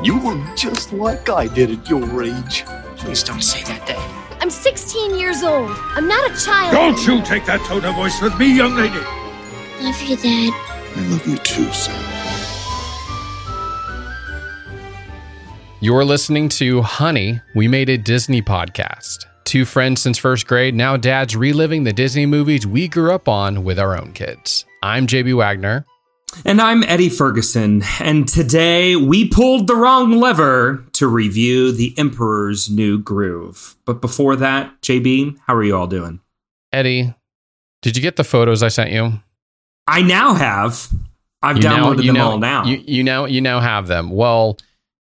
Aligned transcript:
You 0.00 0.20
look 0.20 0.56
just 0.56 0.92
like 0.92 1.28
I 1.28 1.48
did 1.48 1.72
at 1.72 1.90
your 1.90 2.22
age. 2.22 2.64
Please 2.96 3.24
don't 3.24 3.42
say 3.42 3.64
that, 3.64 3.84
Dad. 3.84 4.40
I'm 4.40 4.48
16 4.48 5.18
years 5.18 5.42
old. 5.42 5.72
I'm 5.72 6.06
not 6.06 6.30
a 6.30 6.36
child. 6.40 6.72
Don't 6.72 7.04
you 7.04 7.20
take 7.24 7.44
that 7.46 7.60
tone 7.66 7.84
of 7.84 7.96
voice 7.96 8.22
with 8.22 8.38
me, 8.38 8.56
young 8.56 8.76
lady. 8.76 8.94
Love 9.80 10.00
you, 10.02 10.16
Dad. 10.16 10.52
I 10.94 11.00
love 11.08 11.26
you 11.26 11.36
too, 11.38 11.72
son. 11.72 11.96
You're 15.80 16.04
listening 16.04 16.48
to 16.50 16.82
Honey, 16.82 17.40
We 17.56 17.66
Made 17.66 17.88
a 17.88 17.98
Disney 17.98 18.40
podcast. 18.40 19.26
Two 19.42 19.64
friends 19.64 20.00
since 20.00 20.16
first 20.16 20.46
grade, 20.46 20.76
now 20.76 20.96
dads 20.96 21.34
reliving 21.34 21.82
the 21.82 21.92
Disney 21.92 22.24
movies 22.26 22.64
we 22.64 22.86
grew 22.86 23.12
up 23.12 23.28
on 23.28 23.64
with 23.64 23.80
our 23.80 23.98
own 23.98 24.12
kids. 24.12 24.64
I'm 24.80 25.08
JB 25.08 25.36
Wagner. 25.36 25.86
And 26.44 26.60
I'm 26.60 26.82
Eddie 26.84 27.08
Ferguson, 27.08 27.82
and 28.00 28.28
today 28.28 28.94
we 28.96 29.28
pulled 29.28 29.66
the 29.66 29.74
wrong 29.74 30.12
lever 30.12 30.84
to 30.92 31.08
review 31.08 31.72
The 31.72 31.94
Emperor's 31.98 32.70
New 32.70 32.98
Groove. 32.98 33.76
But 33.84 34.00
before 34.00 34.36
that, 34.36 34.80
JB, 34.82 35.36
how 35.46 35.54
are 35.56 35.64
you 35.64 35.76
all 35.76 35.86
doing? 35.88 36.20
Eddie, 36.72 37.12
did 37.82 37.96
you 37.96 38.02
get 38.02 38.16
the 38.16 38.24
photos 38.24 38.62
I 38.62 38.68
sent 38.68 38.90
you? 38.92 39.14
I 39.86 40.02
now 40.02 40.34
have. 40.34 40.88
I've 41.42 41.56
You 41.56 41.62
now- 41.64 41.76
downloaded 41.92 42.02
you 42.02 42.06
them 42.12 42.14
now- 42.16 42.30
all 42.30 42.38
now. 42.38 42.64
You, 42.64 42.84
you 42.86 43.02
now 43.02 43.24
you 43.24 43.40
now 43.40 43.60
have 43.60 43.86
them. 43.88 44.10
Well, 44.10 44.58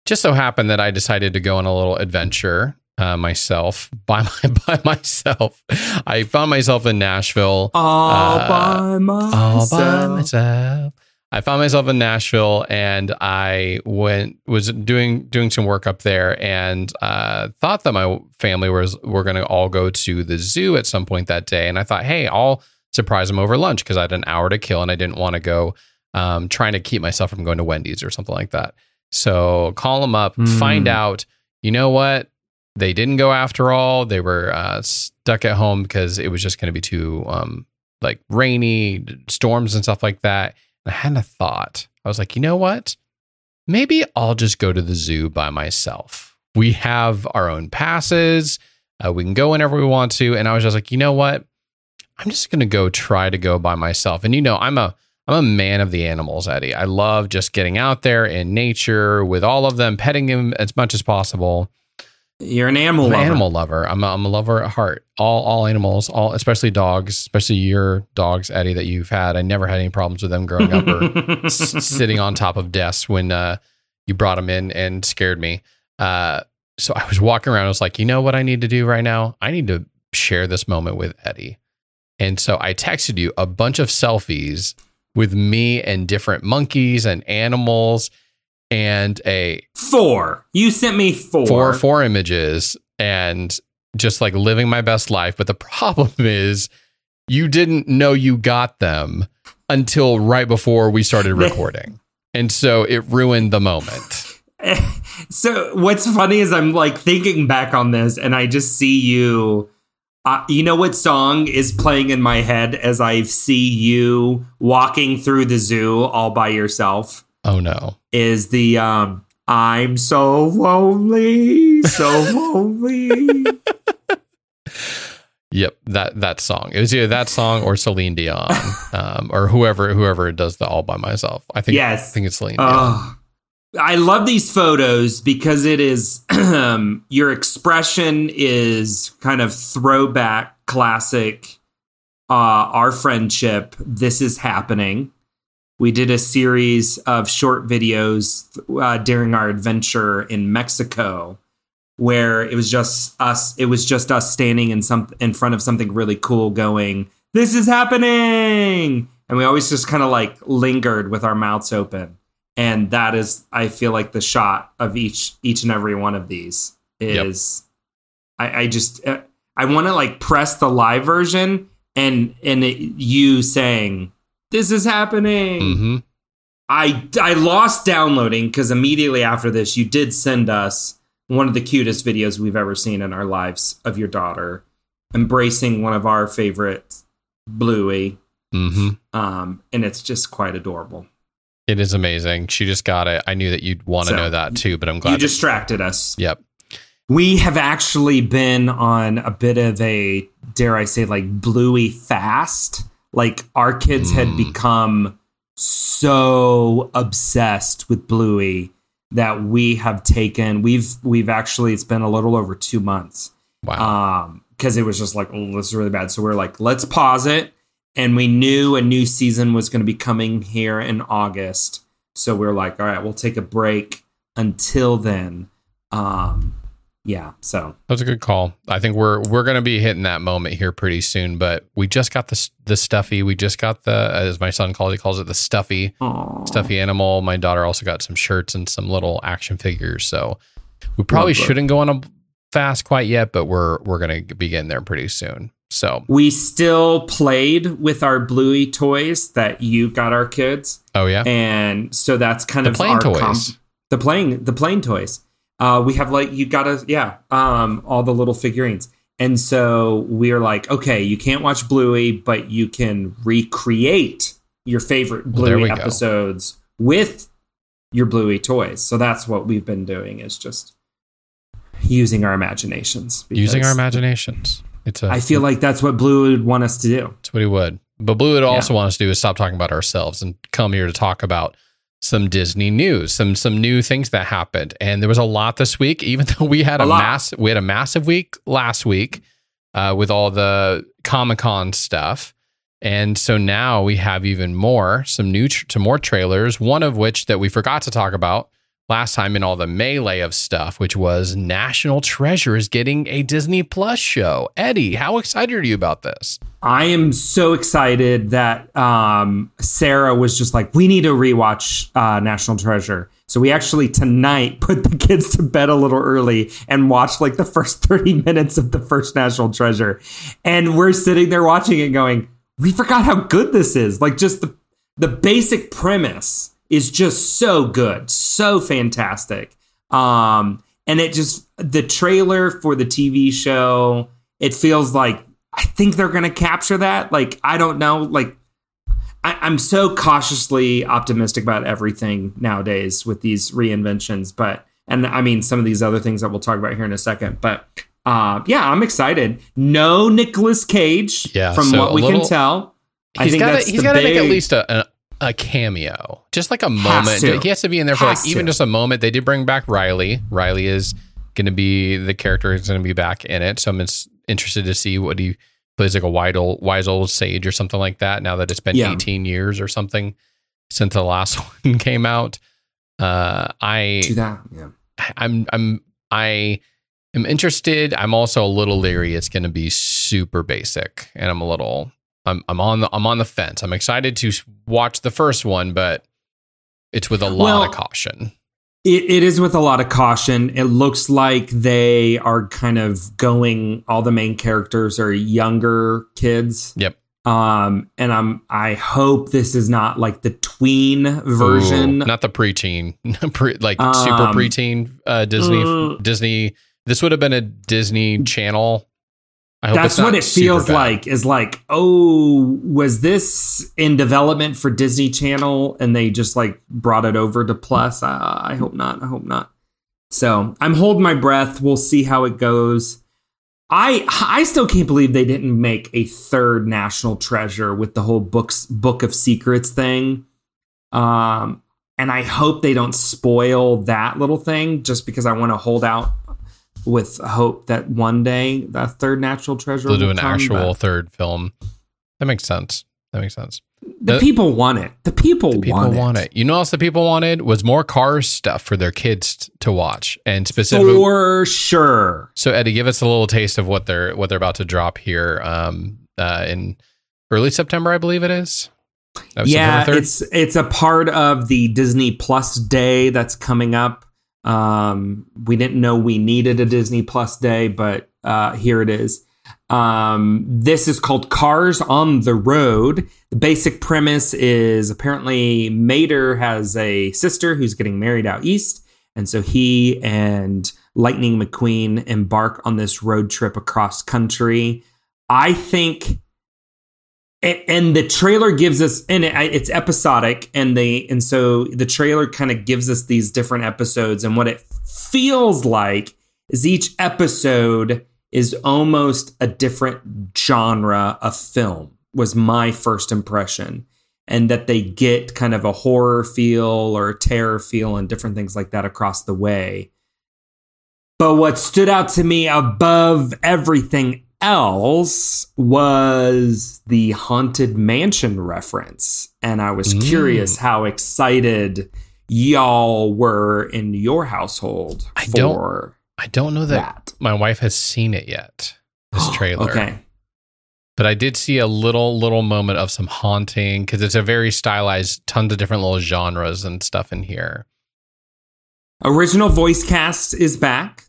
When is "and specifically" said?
450.25-450.95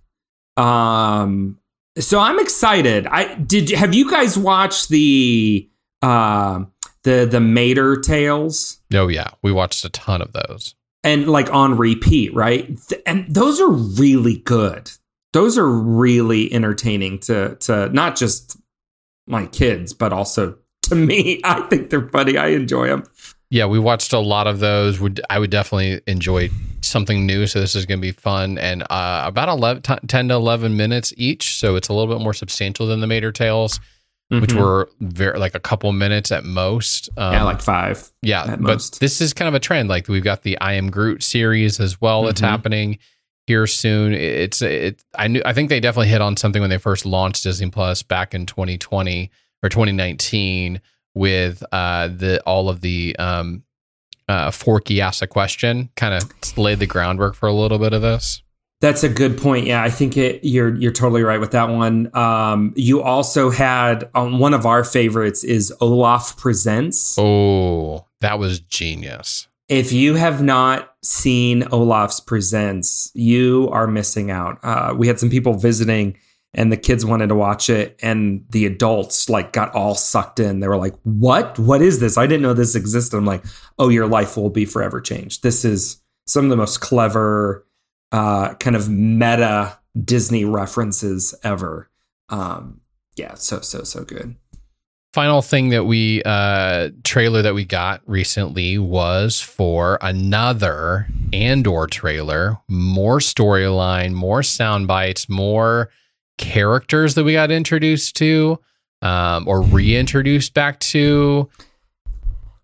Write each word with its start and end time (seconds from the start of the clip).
Um 0.57 1.57
so 1.99 2.19
I'm 2.19 2.39
excited. 2.39 3.07
I 3.07 3.35
did 3.35 3.69
have 3.71 3.93
you 3.93 4.09
guys 4.09 4.37
watched 4.37 4.89
the 4.89 5.69
uh 6.01 6.63
the 7.03 7.27
the 7.29 7.39
Mater 7.39 7.97
tales? 7.97 8.79
Oh 8.93 9.07
yeah, 9.07 9.29
we 9.41 9.51
watched 9.51 9.83
a 9.85 9.89
ton 9.89 10.21
of 10.21 10.33
those. 10.33 10.75
and 11.03 11.27
like 11.27 11.51
on 11.53 11.77
repeat, 11.77 12.33
right? 12.33 12.77
And 13.05 13.25
those 13.33 13.59
are 13.61 13.69
really 13.69 14.37
good. 14.37 14.91
Those 15.33 15.57
are 15.57 15.67
really 15.69 16.51
entertaining 16.53 17.19
to 17.19 17.55
to 17.61 17.89
not 17.89 18.15
just 18.15 18.57
my 19.27 19.45
kids, 19.47 19.93
but 19.93 20.11
also 20.13 20.57
to 20.83 20.95
me. 20.95 21.41
I 21.45 21.61
think 21.61 21.89
they're 21.89 22.09
funny. 22.09 22.37
I 22.37 22.47
enjoy 22.49 22.87
them. 22.87 23.03
Yeah, 23.49 23.65
we 23.65 23.79
watched 23.79 24.11
a 24.11 24.19
lot 24.19 24.47
of 24.47 24.59
those. 24.59 24.99
Would 24.99 25.21
I 25.29 25.39
would 25.39 25.49
definitely 25.51 26.01
enjoy 26.07 26.49
something 26.81 27.25
new. 27.25 27.48
So 27.48 27.60
this 27.60 27.75
is 27.75 27.86
going 27.86 28.00
to 28.00 28.01
be 28.01 28.12
fun 28.12 28.57
and 28.57 28.84
uh, 28.89 29.24
about 29.25 29.50
11, 29.50 29.81
10 30.07 30.27
to 30.29 30.34
eleven 30.36 30.77
minutes 30.77 31.13
each. 31.17 31.57
So 31.60 31.75
it's 31.75 31.89
a 31.89 31.93
little 31.93 32.13
bit 32.15 32.22
more 32.24 32.34
substantial 32.34 32.88
than 32.88 33.01
the 33.01 33.07
Mater 33.07 33.31
Tales, 33.31 33.79
which 34.29 34.51
Mhm. 34.51 34.60
were 34.60 34.89
very 35.00 35.39
like 35.39 35.55
a 35.55 35.60
couple 35.60 35.91
minutes 35.91 36.31
at 36.31 36.43
most. 36.43 37.10
Um, 37.17 37.34
yeah, 37.34 37.43
like 37.43 37.62
five. 37.62 38.10
yeah, 38.22 38.43
at 38.43 38.62
but 38.62 38.74
most. 38.74 39.00
this 39.00 39.22
is 39.22 39.34
kind 39.34 39.48
of 39.48 39.53
a 39.55 39.60
trend. 39.60 39.89
Like 39.89 40.07
we've 40.07 40.24
got 40.24 40.43
the 40.43 40.57
I 40.60 40.74
Am 40.74 40.89
Groot 40.91 41.24
series 41.24 41.79
as 41.79 42.00
well. 42.01 42.24
That's 42.24 42.41
Mhm. 42.41 42.48
happening 42.50 42.98
here 43.48 43.65
soon. 43.67 44.13
It's 44.13 44.62
it. 44.62 45.01
I 45.17 45.27
knew. 45.29 45.41
I 45.46 45.53
think 45.53 45.69
they 45.69 45.79
definitely 45.79 46.10
hit 46.10 46.22
on 46.22 46.36
something 46.38 46.62
when 46.62 46.69
they 46.69 46.77
first 46.77 47.05
launched 47.05 47.43
Disney 47.43 47.69
Plus 47.69 48.03
back 48.03 48.34
in 48.34 48.46
2020 48.46 49.31
or 49.63 49.69
2019 49.69 50.81
with 51.15 51.63
uh 51.72 52.10
the 52.10 52.41
all 52.46 52.69
of 52.69 52.81
the 52.81 53.15
um 53.17 53.63
uh 54.27 54.51
Forky 54.51 55.01
asked 55.01 55.22
a 55.22 55.27
question, 55.27 55.89
kind 55.96 56.13
of 56.13 56.57
laid 56.57 56.79
the 56.79 56.88
groundwork 56.88 57.36
for 57.36 57.48
a 57.48 57.53
little 57.53 57.79
bit 57.79 57.93
of 57.93 58.01
this. 58.01 58.41
That's 58.79 59.03
a 59.03 59.10
good 59.10 59.39
point. 59.39 59.65
Yeah, 59.65 59.81
I 59.81 59.89
think 59.89 60.17
it, 60.17 60.43
you're 60.43 60.75
you're 60.75 60.91
totally 60.91 61.24
right 61.24 61.39
with 61.39 61.51
that 61.51 61.69
one. 61.69 62.15
Um, 62.15 62.74
you 62.75 63.01
also 63.01 63.50
had 63.50 64.07
um, 64.13 64.38
one 64.38 64.53
of 64.53 64.67
our 64.67 64.84
favorites 64.84 65.43
is 65.43 65.74
Olaf 65.81 66.38
Presents. 66.38 67.15
Oh, 67.17 68.05
that 68.22 68.38
was 68.38 68.60
genius. 68.60 69.48
If 69.67 69.91
you 69.91 70.13
have 70.13 70.43
not 70.43 70.93
seen 71.03 71.63
Olaf's 71.72 72.19
Presents, 72.19 73.12
you 73.15 73.67
are 73.72 73.88
missing 73.88 74.29
out. 74.29 74.60
Uh, 74.63 74.93
we 74.96 75.07
had 75.07 75.19
some 75.19 75.29
people 75.29 75.55
visiting, 75.55 76.15
and 76.53 76.71
the 76.71 76.77
kids 76.77 77.05
wanted 77.05 77.27
to 77.27 77.35
watch 77.35 77.69
it, 77.69 77.97
and 78.01 78.43
the 78.49 78.65
adults 78.65 79.29
like 79.29 79.53
got 79.53 79.73
all 79.75 79.95
sucked 79.95 80.39
in. 80.39 80.59
They 80.59 80.67
were 80.67 80.77
like, 80.77 80.95
"What? 81.03 81.59
What 81.59 81.81
is 81.81 81.99
this? 81.99 82.17
I 82.17 82.25
didn't 82.27 82.41
know 82.41 82.53
this 82.53 82.75
existed." 82.75 83.17
I'm 83.17 83.25
like, 83.25 83.43
"Oh, 83.77 83.89
your 83.89 84.07
life 84.07 84.37
will 84.37 84.49
be 84.49 84.65
forever 84.65 85.01
changed. 85.01 85.43
This 85.43 85.63
is 85.65 86.01
some 86.25 86.45
of 86.45 86.49
the 86.49 86.57
most 86.57 86.79
clever, 86.81 87.65
uh, 88.11 88.53
kind 88.55 88.75
of 88.75 88.89
meta 88.89 89.77
Disney 90.03 90.45
references 90.45 91.35
ever." 91.43 91.89
Um, 92.29 92.81
yeah, 93.15 93.35
so 93.35 93.59
so 93.61 93.83
so 93.83 94.03
good. 94.03 94.35
final 95.13 95.41
thing 95.41 95.69
that 95.69 95.85
we 95.85 96.21
uh 96.25 96.89
trailer 97.03 97.41
that 97.41 97.55
we 97.55 97.65
got 97.65 98.01
recently 98.05 98.77
was 98.77 99.41
for 99.41 99.97
another 100.01 101.07
Andor 101.33 101.87
trailer, 101.87 102.57
more 102.67 103.17
storyline, 103.19 104.13
more 104.13 104.43
sound 104.43 104.87
bites, 104.87 105.27
more 105.27 105.89
characters 106.38 107.15
that 107.15 107.24
we 107.24 107.34
got 107.34 107.51
introduced 107.51 108.15
to 108.17 108.60
um 109.01 109.48
or 109.48 109.62
reintroduced 109.62 110.53
back 110.53 110.79
to 110.79 111.50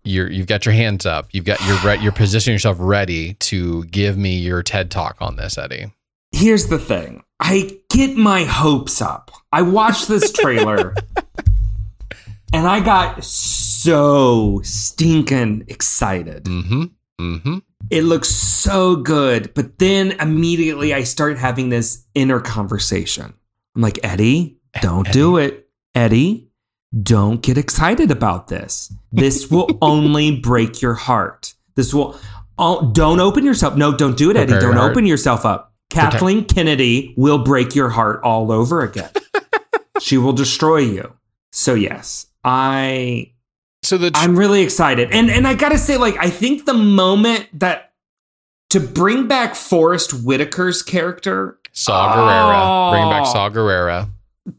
you're 0.04 0.30
you've 0.30 0.46
got 0.46 0.66
your 0.66 0.74
hands 0.74 1.06
up. 1.06 1.28
You've 1.32 1.44
got 1.46 1.64
your 1.66 1.78
re- 1.78 1.98
you're 2.02 2.12
positioning 2.12 2.54
yourself 2.54 2.76
ready 2.78 3.34
to 3.34 3.84
give 3.84 4.18
me 4.18 4.36
your 4.36 4.62
TED 4.62 4.90
talk 4.90 5.16
on 5.20 5.36
this, 5.36 5.56
Eddie. 5.56 5.92
here's 6.32 6.66
the 6.66 6.78
thing 6.78 7.22
I 7.40 7.78
get 7.90 8.16
my 8.16 8.44
hopes 8.44 9.00
up. 9.00 9.30
I 9.52 9.62
watched 9.62 10.08
this 10.08 10.30
trailer 10.40 10.94
and 12.52 12.66
I 12.66 12.80
got 12.80 13.24
so 13.24 14.60
stinking 14.62 15.64
excited. 15.68 16.44
Mm-hmm. 16.44 16.84
Mm-hmm. 17.20 17.58
It 17.90 18.02
looks 18.02 18.28
so 18.28 18.96
good. 18.96 19.52
But 19.54 19.78
then 19.78 20.12
immediately 20.20 20.92
I 20.94 21.04
start 21.04 21.38
having 21.38 21.68
this 21.70 22.04
inner 22.14 22.40
conversation. 22.40 23.34
I'm 23.74 23.82
like, 23.82 23.98
Eddie, 24.02 24.58
don't 24.80 25.10
do 25.12 25.36
it. 25.36 25.68
Eddie, 25.94 26.50
don't 27.02 27.42
get 27.42 27.58
excited 27.58 28.10
about 28.10 28.48
this. 28.48 28.92
This 29.12 29.50
will 29.50 29.78
only 29.82 30.38
break 30.38 30.80
your 30.80 30.94
heart. 30.94 31.54
This 31.74 31.92
will, 31.92 32.18
oh, 32.58 32.92
don't 32.92 33.20
open 33.20 33.44
yourself. 33.44 33.76
No, 33.76 33.96
don't 33.96 34.16
do 34.16 34.30
it, 34.30 34.36
Eddie. 34.36 34.52
Prepare 34.52 34.72
Don't 34.72 34.90
open 34.90 35.06
yourself 35.06 35.44
up. 35.44 35.74
Kathleen 35.90 36.44
Kennedy 36.44 37.14
will 37.16 37.38
break 37.38 37.74
your 37.74 37.88
heart 37.88 38.20
all 38.22 38.50
over 38.50 38.82
again. 38.82 39.10
she 40.00 40.18
will 40.18 40.32
destroy 40.32 40.78
you. 40.78 41.12
So 41.52 41.74
yes, 41.74 42.26
I 42.42 43.32
So 43.82 43.96
the 43.96 44.10
I'm 44.14 44.36
really 44.36 44.62
excited. 44.62 45.12
And 45.12 45.30
and 45.30 45.46
I 45.46 45.54
gotta 45.54 45.78
say, 45.78 45.96
like, 45.96 46.16
I 46.18 46.30
think 46.30 46.64
the 46.64 46.74
moment 46.74 47.48
that 47.60 47.92
to 48.70 48.80
bring 48.80 49.28
back 49.28 49.54
Forrest 49.54 50.10
Whitaker's 50.10 50.82
character, 50.82 51.60
Saw 51.74 52.14
Gerrera, 52.16 52.90
bring 52.92 53.10
back 53.10 53.26
Oh. 53.26 53.32
Saw 53.32 53.50
Gerrera. 53.50 54.08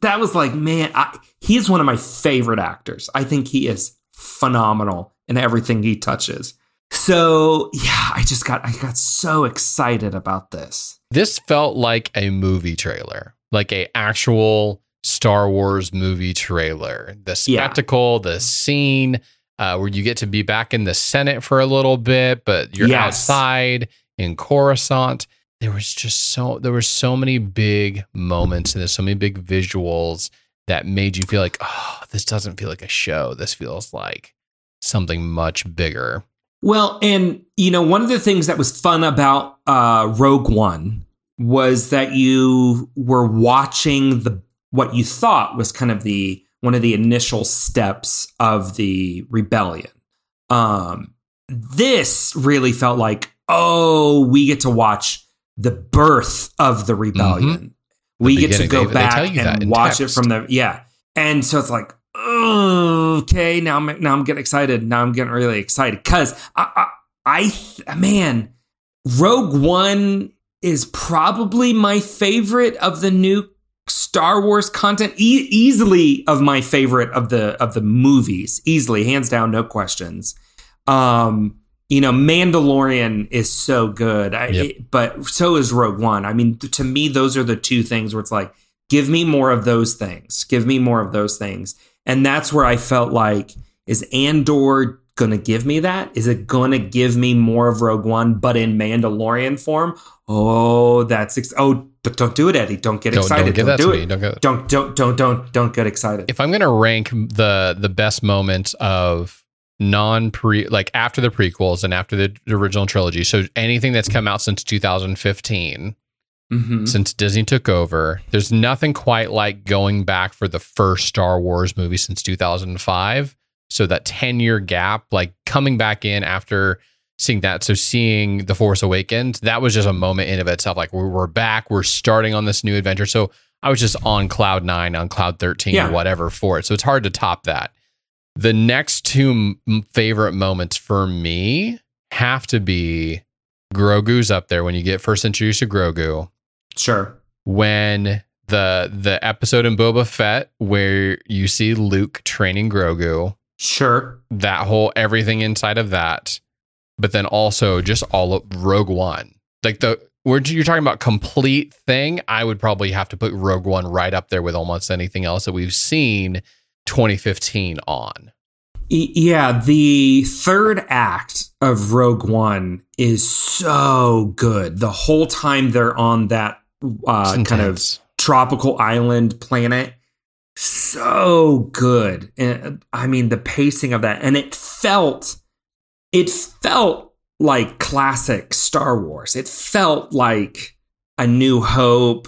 that 0.02 0.20
was 0.20 0.36
like, 0.36 0.54
man, 0.54 0.92
I, 0.96 1.18
he's 1.42 1.70
one 1.70 1.80
of 1.80 1.86
my 1.86 1.96
favorite 1.96 2.60
actors. 2.60 3.10
I 3.16 3.24
think 3.24 3.48
he 3.48 3.68
is 3.68 3.96
phenomenal 4.14 5.14
in 5.28 5.38
everything 5.38 5.82
he 5.84 5.96
touches. 5.96 6.54
So 6.92 7.70
yeah, 7.74 8.10
I 8.14 8.24
just 8.26 8.46
got 8.46 8.66
I 8.66 8.72
got 8.82 8.98
so 8.98 9.44
excited 9.46 10.14
about 10.14 10.52
this. 10.52 11.00
this 11.12 11.40
felt 11.40 11.76
like 11.76 12.12
a 12.16 12.30
movie 12.30 12.76
trailer, 12.76 13.34
like 13.52 13.72
a 13.72 13.88
actual 13.98 14.82
Star 15.04 15.50
Wars 15.50 15.94
movie 15.94 16.34
trailer. 16.34 17.16
The 17.24 17.32
Yeah. 17.48 17.64
spectacle, 17.64 18.20
the 18.20 18.40
scene 18.40 19.20
uh, 19.58 19.78
where 19.78 19.88
you 19.88 20.04
get 20.04 20.18
to 20.18 20.28
be 20.28 20.42
back 20.42 20.74
in 20.74 20.84
the 20.84 20.94
Senate 20.94 21.42
for 21.44 21.60
a 21.60 21.66
little 21.66 21.98
bit, 21.98 22.44
but 22.46 22.76
you're 22.78 22.88
Yes. 22.90 23.04
outside 23.30 23.88
in 24.18 24.36
Coruscant. 24.36 25.28
There 25.62 25.72
was 25.72 25.94
just 25.94 26.34
so 26.34 26.60
there 26.60 26.72
were 26.72 26.82
so 26.82 27.16
many 27.16 27.38
big 27.38 28.06
moments 28.14 28.74
and 28.74 28.82
there's 28.82 28.92
so 28.92 29.04
many 29.04 29.16
big 29.16 29.44
visuals 29.44 30.30
that 30.68 30.86
made 30.86 31.18
you 31.18 31.24
feel 31.24 31.42
like, 31.42 31.58
oh, 31.62 32.00
this 32.12 32.26
doesn't 32.26 32.60
feel 32.60 32.70
like 32.70 32.82
a 32.82 32.88
show. 32.88 33.34
This 33.34 33.54
feels 33.54 33.94
like 33.94 34.34
something 34.82 35.28
much 35.28 35.76
bigger. 35.76 36.24
Well, 36.62 37.00
and 37.02 37.44
you 37.58 37.72
know, 37.72 37.82
one 37.82 38.02
of 38.02 38.10
the 38.10 38.20
things 38.20 38.48
that 38.48 38.58
was 38.58 38.80
fun 38.80 39.04
about 39.04 39.60
uh, 39.68 40.14
Rogue 40.18 40.50
One 40.50 41.06
was 41.38 41.90
that 41.90 42.14
you 42.14 42.90
were 42.96 43.26
watching 43.26 44.22
the 44.22 44.42
what 44.72 44.94
you 44.94 45.04
thought 45.04 45.58
was 45.58 45.72
kind 45.72 45.92
of 45.92 46.04
the 46.04 46.44
one 46.62 46.74
of 46.74 46.82
the 46.82 46.94
initial 46.94 47.46
steps 47.46 48.28
of 48.40 48.76
the 48.76 49.26
rebellion. 49.30 49.92
Um, 50.50 51.14
this 51.48 52.36
really 52.36 52.72
felt 52.72 52.98
like, 52.98 53.32
oh, 53.48 54.28
we 54.28 54.48
get 54.48 54.62
to 54.62 54.70
watch 54.70 55.25
the 55.58 55.72
birth 55.72 56.54
of 56.60 56.88
the 56.88 56.96
rebellion. 56.96 57.76
We 58.20 58.36
get 58.38 58.54
to 58.54 58.68
go 58.68 58.82
They- 58.82 58.88
they 58.88 58.94
back 58.94 59.34
that 59.36 59.62
and 59.62 59.70
watch 59.72 60.00
it 60.02 60.10
from 60.10 60.26
the 60.30 60.46
yeah. 60.50 60.82
And 61.16 61.46
so 61.46 61.60
it's 61.60 61.70
like, 61.70 61.94
okay, 62.18 63.62
now 63.62 63.78
I'm 63.78 64.00
now 64.02 64.14
I'm 64.14 64.24
getting 64.24 64.40
excited. 64.40 64.84
Now 64.84 65.02
I'm 65.02 65.12
getting 65.12 65.32
really 65.32 65.60
excited 65.60 66.04
because 66.04 66.34
I, 66.56 66.88
I, 67.26 67.54
I 67.88 67.96
man, 67.96 68.54
Rogue 69.18 69.56
One 69.62 70.32
is 70.62 70.86
probably 70.86 71.74
my 71.74 72.00
favorite 72.00 72.76
of 72.78 73.02
the 73.02 73.12
new 73.12 73.50
Star 73.88 74.42
Wars 74.42 74.70
content. 74.70 75.14
E- 75.18 75.48
easily 75.52 76.24
of 76.28 76.42
my 76.42 76.62
favorite 76.62 77.12
of 77.12 77.30
the 77.30 77.62
of 77.62 77.74
the 77.74 77.82
movies. 77.82 78.62
Easily, 78.66 79.04
hands 79.06 79.30
down, 79.30 79.52
no 79.52 79.64
questions. 79.64 80.36
Um, 80.88 81.60
you 81.90 82.02
know, 82.02 82.12
Mandalorian 82.12 83.28
is 83.32 83.52
so 83.52 83.88
good, 83.88 84.34
I, 84.34 84.48
Yep. 84.48 84.66
it- 84.66 84.92
but 84.92 85.26
so 85.26 85.56
is 85.56 85.72
Rogue 85.72 86.00
One. 86.00 86.26
I 86.26 86.34
mean, 86.34 86.58
to 86.58 86.84
me, 86.84 87.08
those 87.08 87.38
are 87.38 87.44
the 87.44 87.56
two 87.56 87.84
things 87.84 88.14
where 88.14 88.22
it's 88.22 88.32
like, 88.32 88.54
give 88.90 89.10
me 89.10 89.24
more 89.24 89.52
of 89.52 89.66
those 89.66 89.94
things. 89.96 90.44
Give 90.46 90.66
me 90.66 90.80
more 90.80 91.02
of 91.02 91.12
those 91.12 91.38
things. 91.38 91.76
And 92.06 92.26
that's 92.26 92.52
where 92.54 92.66
I 92.66 92.78
felt 92.78 93.12
like, 93.12 93.52
is 93.88 94.04
Andor 94.14 95.00
going 95.16 95.32
to 95.32 95.38
give 95.38 95.66
me 95.66 95.80
that? 95.80 96.12
Is 96.16 96.28
it 96.28 96.46
going 96.46 96.72
to 96.72 96.80
give 96.80 97.16
me 97.16 97.34
more 97.34 97.68
of 97.68 97.82
Rogue 97.82 98.06
One, 98.06 98.36
but 98.36 98.58
in 98.58 98.78
Mandalorian 98.78 99.60
form? 99.60 99.96
Oh, 100.28 101.04
that's 101.04 101.38
ex- 101.38 101.54
oh, 101.58 101.88
but 102.04 102.18
don't 102.18 102.36
do 102.36 102.50
it, 102.50 102.56
Eddie. 102.56 102.78
Don't 102.78 103.00
get 103.02 103.14
Don't, 103.14 103.24
excited. 103.24 103.56
don't 103.56 103.66
that 103.68 103.78
do 103.78 103.92
to 103.92 103.98
it. 104.02 104.06
Don't 104.08 104.20
get 104.20 104.42
Don't 104.42 104.68
don't 104.68 104.96
don't 104.96 105.16
don't 105.16 105.52
don't 105.54 105.74
get 105.74 105.86
excited. 105.88 106.26
if 106.30 106.40
I'm 106.40 106.52
gonna 106.52 106.72
rank 106.72 107.10
the 107.12 107.76
the 107.80 107.90
best 107.90 108.24
moments 108.24 108.74
of 108.80 109.44
non 109.80 110.32
pre 110.32 110.68
like 110.68 110.90
after 110.94 111.20
the 111.22 111.30
prequels 111.30 111.84
and 111.84 111.94
after 111.94 112.16
the 112.16 112.36
original 112.50 112.86
trilogy, 112.86 113.24
so 113.24 113.44
anything 113.56 113.92
that's 113.94 114.10
come 114.10 114.28
out 114.28 114.42
since 114.42 114.64
2015, 114.64 115.96
Mhm. 116.54 116.88
since 116.88 117.12
Disney 117.14 117.44
took 117.44 117.68
over, 117.68 118.22
there's 118.30 118.52
nothing 118.52 118.94
quite 118.94 119.32
like 119.32 119.66
going 119.66 120.04
back 120.04 120.34
for 120.34 120.48
the 120.48 120.60
first 120.60 121.08
Star 121.08 121.40
Wars 121.42 121.76
movie 121.76 121.98
since 121.98 122.22
2005. 122.22 123.36
So 123.70 123.88
that 123.88 124.06
10 124.06 124.40
year 124.40 124.60
gap, 124.60 125.06
like 125.12 125.34
coming 125.46 125.78
back 125.78 126.06
in 126.06 126.24
after 126.24 126.80
seeing 127.18 127.40
that, 127.42 127.64
so 127.64 127.74
seeing 127.74 128.46
The 128.46 128.54
Force 128.54 128.84
Awakens, 128.84 129.40
that 129.40 129.62
was 129.62 129.74
just 129.74 129.88
a 129.88 129.94
moment 129.94 130.30
in 130.30 130.40
of 130.40 130.48
itself. 130.48 130.78
Like 130.78 130.94
we're, 130.94 131.08
we're 131.08 131.28
back, 131.28 131.72
we're 131.72 131.82
starting 131.84 132.34
on 132.36 132.46
this 132.46 132.64
new 132.64 132.76
adventure. 132.78 133.06
So 133.08 133.32
I 133.64 133.70
was 133.70 133.80
just 133.80 133.96
on 134.06 134.28
cloud 134.28 134.64
nine, 134.64 134.96
on 134.96 135.10
cloud 135.10 135.40
13, 135.40 135.74
Yeah. 135.74 135.88
or 135.88 135.92
whatever 135.92 136.30
for 136.30 136.60
it. 136.60 136.66
So 136.68 136.74
it's 136.76 136.84
hard 136.84 137.04
to 137.04 137.10
top 137.10 137.44
that. 137.46 137.72
The 138.36 138.54
next 138.54 139.06
two 139.06 139.56
m- 139.68 139.82
favorite 139.94 140.34
moments 140.34 140.76
for 140.78 141.08
me 141.08 141.80
have 142.12 142.46
to 142.48 142.60
be 142.60 143.22
Grogu's 143.74 144.30
up 144.32 144.48
there 144.48 144.64
when 144.64 144.76
you 144.76 144.84
get 144.84 145.02
first 145.02 145.26
introduced 145.26 145.60
to 145.60 145.68
Grogu. 145.68 146.30
Sure. 146.78 147.18
When 147.46 148.24
the 148.48 148.92
the 148.94 149.20
episode 149.26 149.66
in 149.66 149.76
Boba 149.78 150.06
Fett 150.06 150.52
where 150.60 151.18
you 151.28 151.48
see 151.48 151.74
Luke 151.74 152.22
training 152.26 152.70
Grogu, 152.70 153.36
Sure. 153.58 154.20
that 154.30 154.68
whole 154.68 154.92
everything 154.96 155.42
inside 155.42 155.78
of 155.78 155.90
that, 155.92 156.40
but 156.98 157.12
then 157.12 157.26
also 157.26 157.82
just 157.82 158.04
all 158.12 158.34
of 158.34 158.44
Rogue 158.56 158.90
One. 158.90 159.34
Like 159.64 159.80
the 159.80 160.00
where 160.24 160.42
you're 160.42 160.64
talking 160.64 160.84
about 160.84 161.00
complete 161.00 161.74
thing, 161.74 162.20
I 162.28 162.44
would 162.44 162.60
probably 162.60 162.92
have 162.92 163.10
to 163.10 163.18
put 163.18 163.32
Rogue 163.34 163.66
One 163.66 163.88
right 163.88 164.14
up 164.14 164.30
there 164.30 164.42
with 164.42 164.56
almost 164.56 164.92
anything 164.92 165.24
else 165.26 165.46
that 165.46 165.54
we've 165.54 165.74
seen 165.74 166.42
2015 166.86 167.80
on. 167.88 168.32
Yeah, 168.90 169.60
the 169.60 170.24
third 170.26 170.86
act 170.90 171.50
of 171.60 171.94
Rogue 171.94 172.30
One 172.30 172.84
is 172.98 173.28
so 173.28 174.34
good. 174.36 174.80
The 174.80 174.92
whole 174.92 175.26
time 175.26 175.72
they're 175.72 175.98
on 175.98 176.28
that 176.28 176.60
uh, 177.08 177.44
kind 177.44 177.62
of 177.62 177.82
tropical 178.20 178.78
island 178.78 179.40
planet, 179.42 179.96
so 180.56 181.70
good. 181.72 182.32
And 182.38 182.84
I 182.94 183.08
mean, 183.08 183.30
the 183.30 183.38
pacing 183.38 183.94
of 183.94 184.04
that, 184.04 184.22
and 184.22 184.38
it 184.38 184.54
felt, 184.54 185.38
it 186.12 186.30
felt 186.30 187.14
like 187.40 187.80
classic 187.80 188.54
Star 188.54 189.02
Wars. 189.02 189.36
It 189.36 189.48
felt 189.48 190.14
like 190.14 190.78
A 191.18 191.28
New 191.28 191.62
Hope. 191.62 192.28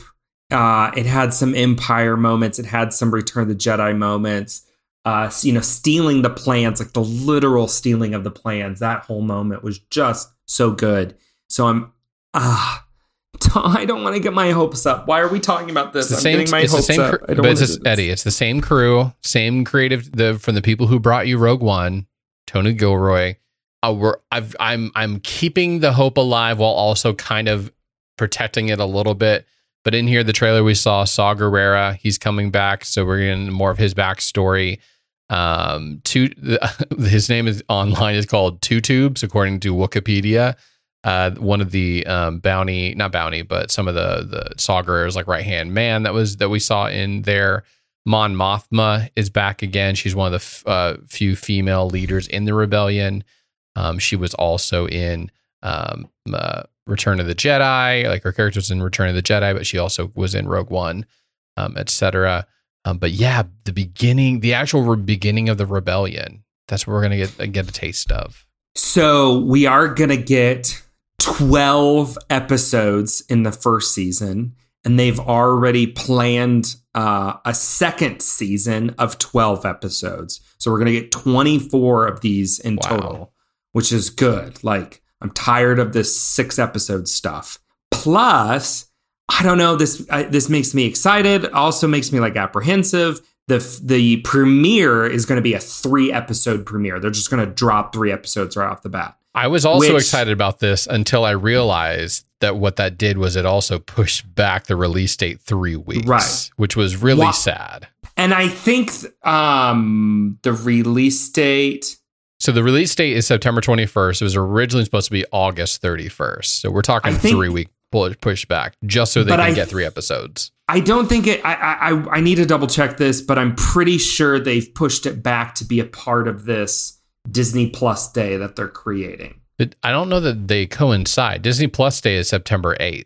Uh, 0.49 0.91
it 0.95 1.05
had 1.05 1.33
some 1.33 1.53
Empire 1.55 2.15
moments. 2.15 2.59
It 2.59 2.65
had 2.65 2.93
some 2.93 3.13
Return 3.13 3.43
of 3.43 3.49
the 3.49 3.55
Jedi 3.55 3.95
moments 3.97 4.67
uh, 5.07 5.31
you 5.41 5.53
know, 5.53 5.61
stealing 5.61 6.21
the 6.21 6.29
plans, 6.29 6.81
like 6.81 6.91
the 6.91 7.01
literal 7.01 7.69
stealing 7.69 8.13
of 8.13 8.25
the 8.25 8.29
plans. 8.29 8.81
That 8.81 9.03
whole 9.03 9.21
moment 9.21 9.63
was 9.63 9.79
just 9.79 10.29
so 10.45 10.71
good. 10.71 11.15
So 11.47 11.67
I'm, 11.67 11.93
ah, 12.33 12.85
I 13.55 13.85
don't 13.85 14.03
want 14.03 14.17
to 14.17 14.19
get 14.21 14.33
my 14.33 14.51
hopes 14.51 14.85
up. 14.85 15.07
Why 15.07 15.21
are 15.21 15.29
we 15.29 15.39
talking 15.39 15.69
about 15.69 15.93
this? 15.93 16.07
It's 16.07 16.09
the 16.09 16.15
I'm 16.17 16.21
same, 16.21 16.37
getting 16.39 16.51
my 16.51 16.59
it's 16.59 16.71
the 16.71 16.77
hopes 16.77 16.87
same 16.87 16.99
up. 16.99 17.11
cr- 17.11 17.25
but 17.25 17.29
it's 17.29 17.39
wanna 17.39 17.53
just, 17.55 17.83
this. 17.83 17.89
Eddie. 17.89 18.09
It's 18.09 18.23
the 18.23 18.31
same 18.31 18.59
crew, 18.59 19.13
same 19.21 19.63
creative 19.63 20.11
the 20.11 20.37
from 20.39 20.55
the 20.55 20.61
people 20.61 20.87
who 20.87 20.99
brought 20.99 21.25
you 21.25 21.37
Rogue 21.37 21.63
One, 21.63 22.07
Tony 22.45 22.73
Gilroy. 22.73 23.35
Uh, 23.81 23.95
we're, 23.97 24.17
I've, 24.29 24.57
I'm 24.59 24.91
I'm 24.93 25.21
keeping 25.21 25.79
the 25.79 25.93
hope 25.93 26.17
alive 26.17 26.59
while 26.59 26.71
also 26.71 27.13
kind 27.13 27.47
of 27.47 27.71
protecting 28.17 28.67
it 28.67 28.81
a 28.81 28.85
little 28.85 29.15
bit. 29.15 29.47
But 29.87 29.95
in 29.95 30.05
here, 30.05 30.21
the 30.21 30.33
trailer 30.33 30.65
we 30.65 30.73
saw 30.73 31.05
Saw 31.05 31.33
Gerrera. 31.33 31.95
He's 31.95 32.17
coming 32.17 32.51
back, 32.51 32.83
so 32.83 33.05
we're 33.05 33.19
getting 33.19 33.49
more 33.49 33.71
of 33.71 33.77
his 33.77 33.93
backstory. 33.93 34.79
Um, 35.29 36.01
two, 36.03 36.29
his 36.99 37.29
name 37.29 37.47
is 37.47 37.63
online 37.69 38.15
is 38.15 38.25
called 38.25 38.61
Two 38.61 38.81
Tubes, 38.81 39.23
according 39.23 39.61
to 39.61 39.73
Wikipedia. 39.73 40.57
Uh, 41.05 41.31
one 41.35 41.61
of 41.61 41.71
the 41.71 42.05
um, 42.05 42.39
bounty, 42.39 42.95
not 42.95 43.13
bounty, 43.13 43.43
but 43.43 43.71
some 43.71 43.87
of 43.87 43.95
the 43.95 44.27
the 44.29 44.55
Saw 44.57 44.83
Gerrera's 44.83 45.15
like 45.15 45.25
right 45.25 45.45
hand 45.45 45.73
man 45.73 46.03
that 46.03 46.13
was 46.13 46.35
that 46.35 46.49
we 46.49 46.59
saw 46.59 46.87
in 46.87 47.21
there. 47.21 47.63
Mon 48.05 48.35
Mothma 48.35 49.09
is 49.15 49.29
back 49.29 49.61
again. 49.61 49.95
She's 49.95 50.13
one 50.13 50.33
of 50.33 50.33
the 50.33 50.45
f- 50.45 50.63
uh, 50.67 50.97
few 51.07 51.37
female 51.37 51.87
leaders 51.87 52.27
in 52.27 52.43
the 52.43 52.53
rebellion. 52.53 53.23
Um, 53.77 53.99
she 53.99 54.17
was 54.17 54.33
also 54.33 54.85
in 54.85 55.31
um, 55.63 56.09
uh, 56.33 56.63
Return 56.87 57.19
of 57.19 57.27
the 57.27 57.35
Jedi. 57.35 58.07
Like 58.07 58.23
her 58.23 58.31
character 58.31 58.57
was 58.59 58.71
in 58.71 58.81
Return 58.81 59.09
of 59.09 59.15
the 59.15 59.21
Jedi, 59.23 59.53
but 59.53 59.65
she 59.65 59.77
also 59.77 60.11
was 60.15 60.33
in 60.35 60.47
Rogue 60.47 60.69
One, 60.69 61.05
um, 61.57 61.75
etc. 61.77 62.47
Um, 62.85 62.97
but 62.97 63.11
yeah, 63.11 63.43
the 63.65 63.73
beginning, 63.73 64.39
the 64.39 64.53
actual 64.53 64.83
re- 64.83 64.97
beginning 65.01 65.49
of 65.49 65.57
the 65.57 65.65
rebellion. 65.65 66.43
That's 66.67 66.85
what 66.87 66.93
we're 66.93 67.01
gonna 67.01 67.17
get 67.17 67.51
get 67.51 67.67
a 67.69 67.71
taste 67.71 68.11
of. 68.11 68.45
So 68.75 69.39
we 69.39 69.65
are 69.65 69.87
going 69.87 70.11
to 70.11 70.17
get 70.17 70.83
12 71.19 72.17
episodes 72.29 73.21
in 73.29 73.41
the 73.43 73.51
first 73.51 73.93
season, 73.93 74.53
and 74.85 74.99
they've 74.99 75.19
already 75.19 75.87
planned 75.87 76.75
uh, 76.93 77.33
a 77.43 77.53
second 77.55 78.21
season 78.21 78.93
of 78.99 79.17
12 79.17 79.65
episodes. 79.65 80.41
So 80.59 80.69
we're 80.71 80.77
going 80.77 80.93
to 80.93 80.99
get 81.01 81.11
24 81.11 82.07
of 82.07 82.21
these 82.21 82.59
in 82.59 82.75
Wow. 82.83 82.89
total, 82.89 83.33
which 83.71 83.91
is 83.91 84.09
good. 84.11 84.63
Like, 84.63 85.01
I'm 85.21 85.31
tired 85.31 85.79
of 85.79 85.93
this 85.93 86.19
six 86.19 86.59
episode 86.59 87.07
stuff. 87.07 87.59
Plus, 87.91 88.85
I 89.29 89.43
don't 89.43 89.57
know. 89.57 89.75
This 89.75 90.05
I, 90.09 90.23
this 90.23 90.49
makes 90.49 90.73
me 90.73 90.85
excited. 90.85 91.45
Also 91.51 91.87
makes 91.87 92.11
me 92.11 92.19
like 92.19 92.35
apprehensive. 92.35 93.19
the 93.47 93.57
The 93.83 94.17
premiere 94.17 95.05
is 95.05 95.25
going 95.25 95.37
to 95.37 95.41
be 95.41 95.53
a 95.53 95.59
three 95.59 96.11
episode 96.11 96.65
premiere. 96.65 96.99
They're 96.99 97.11
just 97.11 97.29
going 97.29 97.45
to 97.45 97.51
drop 97.51 97.93
three 97.93 98.11
episodes 98.11 98.55
right 98.55 98.69
off 98.69 98.83
the 98.83 98.89
bat. 98.89 99.15
I 99.35 99.47
was 99.47 99.65
also 99.65 99.93
Which- 99.93 100.03
excited 100.03 100.31
about 100.33 100.59
this 100.59 100.87
until 100.87 101.23
I 101.25 101.31
realized 101.31 102.25
that 102.39 102.55
what 102.57 102.75
that 102.77 102.97
did 102.97 103.17
was 103.17 103.35
it 103.35 103.45
also 103.45 103.79
pushed 103.79 104.33
back 104.35 104.65
the 104.65 104.75
release 104.75 105.15
date 105.15 105.41
three 105.41 105.75
weeks, 105.75 106.07
Right. 106.07 106.49
Which 106.55 106.75
was 106.75 106.95
really 106.97 107.31
sad. 107.33 107.87
And 108.15 108.33
I 108.33 108.47
think 108.47 108.91
um, 109.25 110.39
the 110.43 110.53
release 110.53 111.29
date. 111.29 111.96
So 112.39 112.51
the 112.51 112.63
release 112.63 112.93
date 112.93 113.13
is 113.17 113.25
September 113.25 113.61
21st. 113.61 114.21
It 114.21 114.25
was 114.25 114.35
originally 114.35 114.85
supposed 114.85 115.05
to 115.07 115.11
be 115.11 115.25
August 115.31 115.81
31st. 115.81 116.45
So 116.45 116.69
we're 116.71 116.81
talking 116.81 117.13
think- 117.15 117.35
three 117.35 117.49
week 117.49 117.69
push 118.21 118.45
back 118.45 118.75
just 118.85 119.11
so 119.13 119.23
they 119.23 119.31
can 119.31 119.39
I- 119.39 119.53
get 119.53 119.69
three 119.69 119.85
episodes. 119.85 120.51
I 120.67 120.81
don't 120.81 121.07
think 121.07 121.25
it. 121.27 121.43
I, 121.45 121.53
I 121.53 121.89
I- 121.91 122.15
I 122.17 122.19
need 122.21 122.35
to 122.35 122.45
double 122.45 122.67
check 122.67 122.97
this, 122.97 123.21
but 123.21 123.39
I'm 123.39 123.55
pretty 123.55 123.97
sure 123.97 124.39
they've 124.39 124.71
pushed 124.75 125.05
it 125.05 125.23
back 125.23 125.55
to 125.55 125.65
be 125.65 125.79
a 125.79 125.85
part 125.85 126.27
of 126.27 126.45
this 126.45 126.99
Disney 127.31 127.69
Plus 127.69 128.11
day 128.11 128.35
that 128.37 128.55
they're 128.55 128.67
creating. 128.67 129.39
But 129.57 129.75
I 129.81 129.91
don't 129.91 130.09
know 130.09 130.19
that 130.19 130.47
they 130.47 130.67
coincide. 130.67 131.41
Disney 131.41 131.67
Plus 131.67 131.99
Day 132.01 132.17
is 132.17 132.27
September 132.29 132.75
8th. 132.79 133.05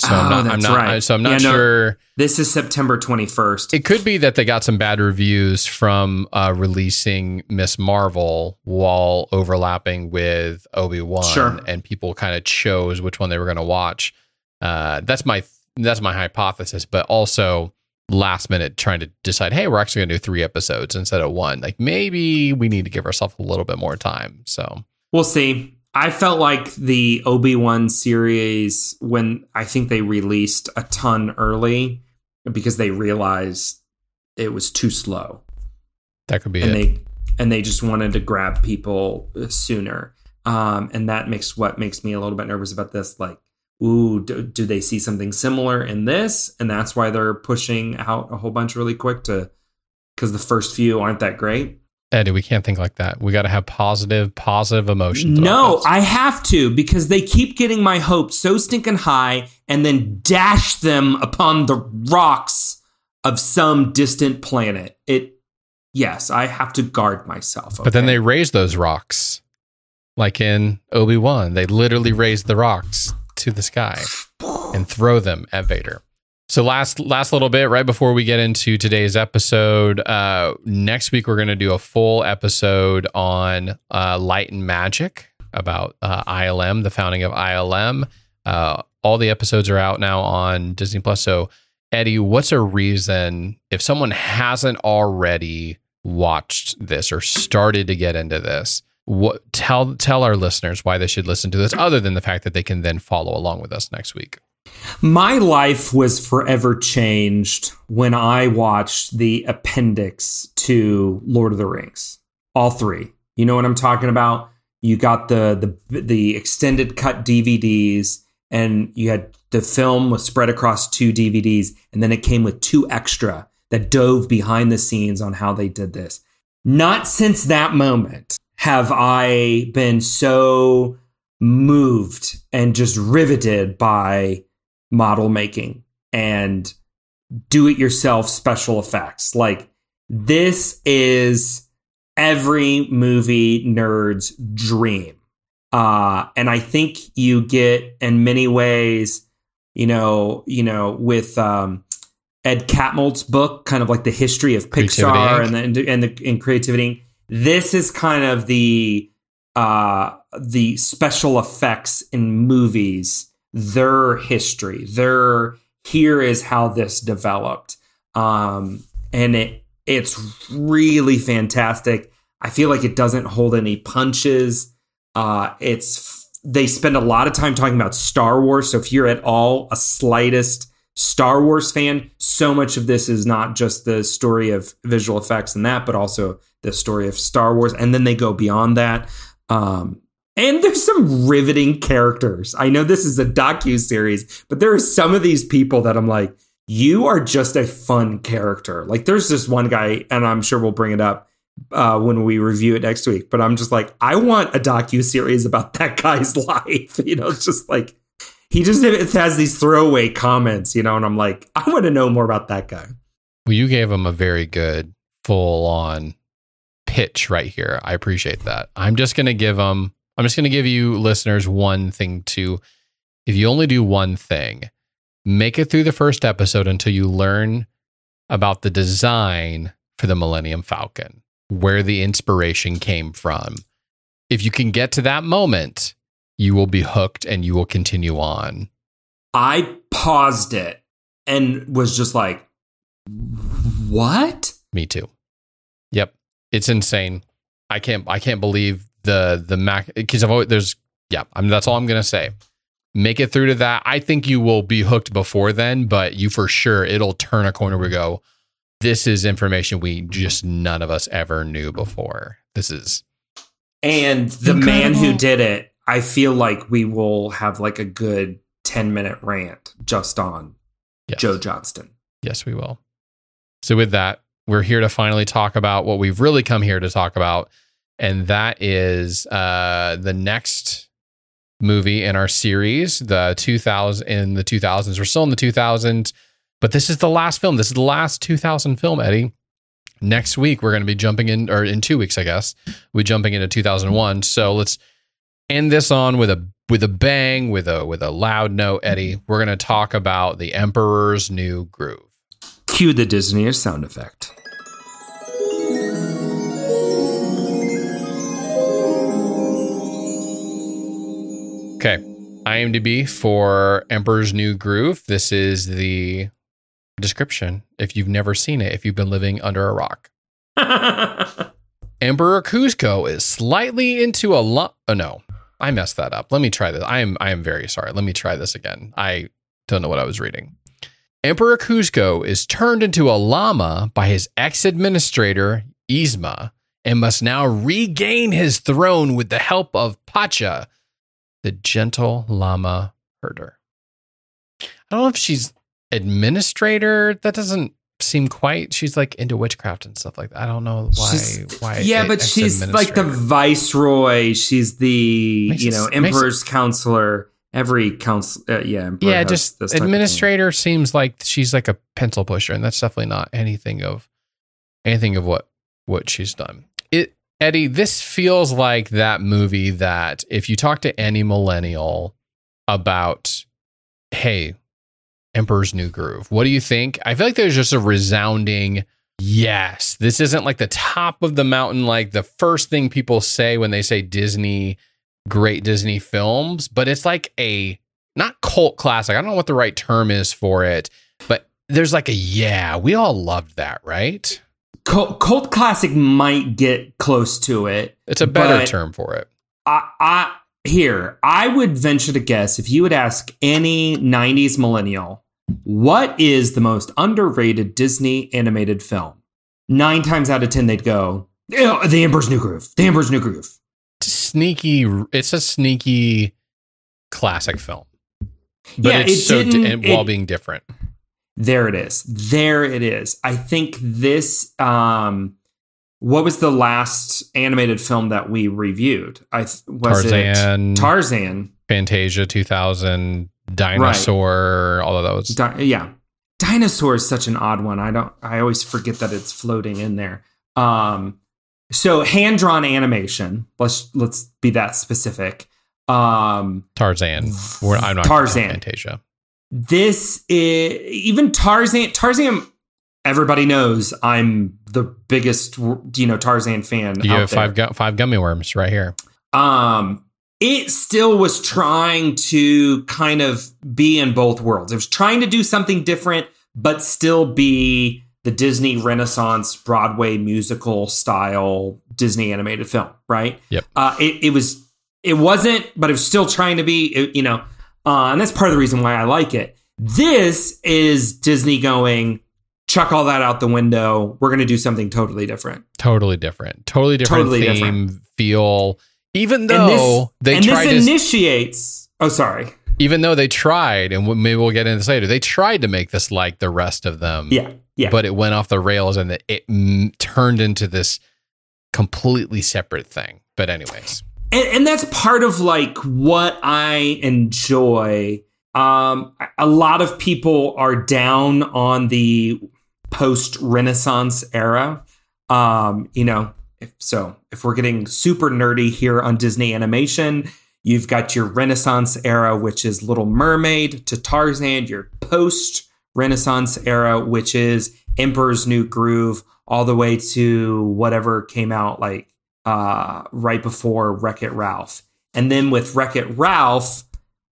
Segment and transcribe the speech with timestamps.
[0.00, 1.02] So I'm Oh, not, I'm that's not, right.
[1.02, 1.52] so I'm not Yeah, no.
[1.54, 1.98] sure.
[2.16, 3.72] This is September 21st.
[3.74, 9.28] It could be that they got some bad reviews from uh, releasing Miss Marvel while
[9.32, 11.60] overlapping with Obi Wan, Sure.
[11.66, 14.14] and people kind of chose which one they were going to watch.
[14.60, 15.42] Uh, that's my
[15.76, 17.72] that's my hypothesis, but also
[18.10, 21.30] last minute trying to decide, hey, we're actually going to do three episodes instead of
[21.30, 21.60] one.
[21.60, 24.42] Like maybe we need to give ourselves a little bit more time.
[24.46, 25.76] So We'll see.
[25.92, 32.02] I felt like the Obi Wan series when I think they released a ton early
[32.50, 33.80] because they realized
[34.36, 35.42] it was too slow.
[36.28, 36.74] that could be and it.
[36.74, 37.00] they
[37.38, 42.12] and they just wanted to grab people sooner um, and that makes what makes me
[42.12, 43.38] a little bit nervous about this like
[43.82, 48.32] ooh do, do they see something similar in this and that's why they're pushing out
[48.32, 49.50] a whole bunch really quick to
[50.14, 51.79] because the first few aren't that great
[52.12, 53.20] Eddie, we can't think like that.
[53.22, 55.38] We got to have positive, positive emotions.
[55.38, 60.18] no i have to because they keep getting my hopes so stinking high and then
[60.22, 61.76] dash them upon the
[62.10, 62.82] rocks
[63.22, 65.34] of some distant planet it
[65.92, 69.40] yes i have to guard myself But then they raise those rocks,
[70.16, 71.54] like in Obi Wan.
[71.54, 74.02] They literally raise the rocks to the sky
[74.74, 76.02] and throw them at Vader.
[76.50, 80.00] So last last little bit right before we get into today's episode.
[80.00, 85.30] Uh, next week we're going to do a full episode on uh, light and magic
[85.52, 88.02] about uh, ILM, the founding of ILM.
[88.44, 91.20] Uh, all the episodes are out now on Disney Plus.
[91.20, 91.50] So
[91.92, 98.40] Eddie, what's a reason if someone hasn't already watched this or started to get into
[98.40, 98.82] this?
[99.04, 102.42] What tell tell our listeners why they should listen to this, other than the fact
[102.42, 104.38] that they can then follow along with us next week.
[105.00, 112.18] My life was forever changed when I watched the appendix to Lord of the Rings.
[112.54, 113.12] All three.
[113.36, 114.50] You know what I'm talking about?
[114.82, 120.48] you got the the the extended cut DVDs, and you had the film was spread
[120.48, 125.20] across two DVDs, and then it came with two extra that dove behind the scenes
[125.20, 126.20] on how they did this.
[126.64, 130.98] Not since that moment have I been so
[131.40, 134.44] moved and just riveted by
[134.90, 136.72] model making and
[137.48, 139.34] do it yourself special effects.
[139.34, 139.70] Like
[140.08, 141.68] this is
[142.16, 145.16] every movie nerd's dream.
[145.72, 149.26] Uh, and I think you get in many ways,
[149.74, 151.84] you know, you know, with um,
[152.44, 156.40] Ed Catmull's book, kind of like the history of Pixar and the and the and
[156.40, 157.04] creativity.
[157.28, 159.10] This is kind of the
[159.54, 167.76] uh, the special effects in movies, their history, their here is how this developed,
[168.14, 172.12] um, and it it's really fantastic.
[172.40, 174.74] I feel like it doesn't hold any punches.
[175.14, 178.70] Uh, it's they spend a lot of time talking about Star Wars.
[178.70, 183.26] So if you're at all a slightest Star Wars fan, so much of this is
[183.26, 187.54] not just the story of visual effects and that, but also the story of Star
[187.54, 187.72] Wars.
[187.74, 189.08] And then they go beyond that.
[189.48, 190.02] Um,
[190.36, 192.54] and there's some riveting characters.
[192.58, 195.96] I know this is a docu series, but there are some of these people that
[195.96, 196.34] I'm like,
[196.66, 198.84] you are just a fun character.
[198.84, 201.28] Like there's this one guy, and I'm sure we'll bring it up
[201.72, 203.28] uh, when we review it next week.
[203.28, 207.00] But I'm just like, I want a docu series about that guy's life.
[207.04, 207.96] You know, it's just like
[208.50, 210.74] he just has these throwaway comments.
[210.74, 212.86] You know, and I'm like, I want to know more about that guy.
[213.46, 216.14] Well, you gave him a very good full on
[216.86, 217.80] pitch right here.
[217.82, 218.70] I appreciate that.
[218.76, 222.22] I'm just going to give them, I'm just going to give you listeners one thing
[222.24, 222.60] to,
[223.26, 224.70] if you only do one thing,
[225.24, 227.66] make it through the first episode until you learn
[228.28, 233.56] about the design for the Millennium Falcon, where the inspiration came from.
[234.28, 235.94] If you can get to that moment,
[236.38, 238.70] you will be hooked and you will continue on.
[239.34, 240.82] I paused it
[241.26, 242.46] and was just like,
[243.88, 244.54] what?
[244.72, 245.08] Me too.
[245.92, 246.14] Yep.
[246.52, 247.24] It's insane.
[247.68, 250.76] I can't I can't believe the the Mac because I've always there's
[251.10, 252.30] yeah, I mean that's all I'm gonna say
[252.94, 253.82] make it through to that.
[253.84, 257.52] I think you will be hooked before then, but you for sure it'll turn a
[257.52, 257.78] corner.
[257.78, 258.22] We go,
[258.80, 262.38] this is information we just none of us ever knew before.
[262.54, 263.04] This is
[263.82, 264.66] and the incredible.
[264.66, 265.72] man who did it.
[265.86, 270.54] I feel like we will have like a good ten minute rant just on
[271.08, 271.20] yes.
[271.20, 271.90] Joe Johnston.
[272.22, 272.80] Yes, we will.
[273.62, 276.90] So with that, we're here to finally talk about what we've really come here to
[276.90, 277.50] talk about,
[278.00, 280.88] and that is uh, the next
[281.60, 284.98] movie in our series, the 2000 in the 2000s.
[284.98, 286.12] We're still in the 2000s,
[286.62, 287.56] but this is the last film.
[287.56, 289.32] This is the last 2000 film, Eddie.
[290.00, 292.54] Next week we're going to be jumping in, or in two weeks, I guess,
[292.94, 294.22] we're jumping into 2001.
[294.22, 294.78] So let's
[295.50, 299.20] end this on with a with a bang, with a with a loud note, Eddie.
[299.26, 302.00] We're going to talk about the Emperor's New Groove.
[302.66, 304.39] Cue the Disney sound effect.
[311.80, 311.96] Okay.
[312.44, 315.02] IMDb for Emperor's New Groove.
[315.08, 316.28] This is the
[317.00, 320.10] description if you've never seen it, if you've been living under a rock.
[322.02, 324.74] Emperor Kuzco is slightly into a lump.
[324.88, 325.22] Oh no,
[325.58, 326.30] I messed that up.
[326.30, 326.84] Let me try this.
[326.84, 327.92] I am I am very sorry.
[327.92, 328.92] Let me try this again.
[328.98, 329.30] I
[329.66, 330.56] don't know what I was reading.
[331.24, 336.50] Emperor Kuzco is turned into a llama by his ex-administrator Yzma
[336.84, 340.68] and must now regain his throne with the help of Pacha,
[341.42, 343.58] the gentle llama herder.
[344.62, 345.52] I don't know if she's
[345.92, 347.14] administrator.
[347.22, 348.74] That doesn't seem quite.
[348.74, 350.38] She's like into witchcraft and stuff like that.
[350.38, 351.10] I don't know why.
[351.10, 351.78] She's, why?
[351.78, 354.34] Yeah, but she's like the viceroy.
[354.34, 357.28] She's the makes you know it, emperor's counselor.
[357.52, 359.24] Every council, uh, yeah, yeah.
[359.24, 364.08] Just administrator seems like she's like a pencil pusher, and that's definitely not anything of
[364.84, 365.48] anything of what
[365.86, 366.66] what she's done.
[366.92, 372.14] It Eddie, this feels like that movie that if you talk to any millennial
[372.68, 373.44] about,
[374.10, 374.54] hey,
[375.34, 376.98] Emperor's New Groove, what do you think?
[377.06, 378.84] I feel like there's just a resounding
[379.18, 379.96] yes.
[379.96, 383.70] This isn't like the top of the mountain, like the first thing people say when
[383.70, 384.76] they say Disney,
[385.28, 387.78] great Disney films, but it's like a
[388.16, 389.16] not cult classic.
[389.16, 390.90] I don't know what the right term is for it,
[391.26, 394.40] but there's like a yeah, we all loved that, right?
[394.90, 397.96] Cult, cult classic might get close to it.
[398.06, 399.28] It's a better term for it.
[399.66, 405.24] I, I here I would venture to guess if you would ask any '90s millennial,
[405.64, 409.14] what is the most underrated Disney animated film?
[409.68, 413.20] Nine times out of ten, they'd go, oh, "The Emperor's New Groove." The Emperor's New
[413.20, 413.48] Groove.
[414.02, 414.84] sneaky.
[415.12, 416.34] It's a sneaky
[417.10, 417.84] classic film,
[418.78, 420.64] but Yeah, it's it so di- while it- being different.
[421.40, 422.02] There it is.
[422.02, 423.18] There it is.
[423.24, 425.36] I think this um
[426.00, 429.20] what was the last animated film that we reviewed?
[429.32, 431.52] I th- was Tarzan, it Tarzan.
[431.66, 435.28] Fantasia, two thousand, Dinosaur, all of those.
[435.28, 435.92] Di- yeah.
[436.38, 437.78] Dinosaur is such an odd one.
[437.78, 440.22] I don't I always forget that it's floating in there.
[440.56, 441.20] Um
[441.72, 443.46] so hand drawn animation.
[443.58, 445.48] Let's let's be that specific.
[445.88, 447.30] Um Tarzan.
[447.62, 448.42] We're, I'm not Tarzan.
[448.42, 448.50] Tarzan.
[448.50, 449.00] Fantasia.
[449.50, 451.90] This is even Tarzan.
[451.92, 452.46] Tarzan.
[453.04, 457.00] Everybody knows I'm the biggest, you know, Tarzan fan.
[457.02, 458.94] You out have five gu- five gummy worms right here.
[459.32, 460.04] Um,
[460.38, 464.70] it still was trying to kind of be in both worlds.
[464.72, 470.86] It was trying to do something different, but still be the Disney Renaissance Broadway musical
[470.86, 473.40] style Disney animated film, right?
[473.48, 473.64] Yep.
[473.74, 474.66] Uh, it, it was,
[475.02, 477.42] it wasn't, but it was still trying to be, it- you know,
[477.86, 479.56] uh, and that's part of the reason why I like it.
[479.78, 482.20] This is Disney going,
[482.68, 484.16] chuck all that out the window.
[484.20, 485.64] We're going to do something totally different.
[485.78, 486.66] Totally different.
[486.66, 488.78] Totally different Totally theme, feel.
[489.14, 491.88] Even And though this, they and tried this to, initiates.
[491.98, 492.48] Oh, sorry.
[492.78, 495.90] even though they tried, and maybe we'll get into this later, they tried to make
[495.90, 497.28] this like the rest of them.
[497.32, 497.90] Yeah, yeah.
[497.90, 501.00] But it went off the rails, and it, it mm, turned into this
[501.72, 503.20] completely separate thing.
[503.36, 508.22] But anyways, and, and that's part of like what I enjoy.
[508.54, 512.40] Um, a lot of people are down on the
[512.90, 514.84] post Renaissance era.
[515.28, 520.28] Um, you know, if so, if we're getting super nerdy here on Disney animation,
[520.62, 527.02] you've got your Renaissance era, which is Little Mermaid to Tarzan, your post Renaissance era,
[527.02, 532.09] which is Emperor's New Groove, all the way to whatever came out like
[532.44, 534.82] uh, right before Wreck It Ralph.
[535.14, 536.84] And then with Wreck It Ralph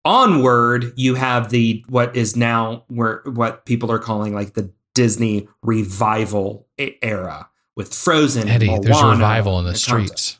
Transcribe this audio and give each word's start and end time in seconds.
onward, 0.03 0.93
you 0.95 1.15
have 1.15 1.49
the 1.49 1.83
what 1.89 2.15
is 2.15 2.35
now 2.35 2.85
where 2.87 3.21
what 3.25 3.65
people 3.65 3.91
are 3.91 3.99
calling 3.99 4.33
like 4.33 4.53
the 4.53 4.71
Disney 4.95 5.47
revival 5.61 6.67
era 6.77 7.49
with 7.75 7.93
Frozen. 7.93 8.49
Eddie, 8.49 8.73
and 8.73 8.83
there's 8.83 8.99
a 8.99 9.07
revival 9.07 9.59
in 9.59 9.65
the 9.65 9.75
streets. 9.75 10.39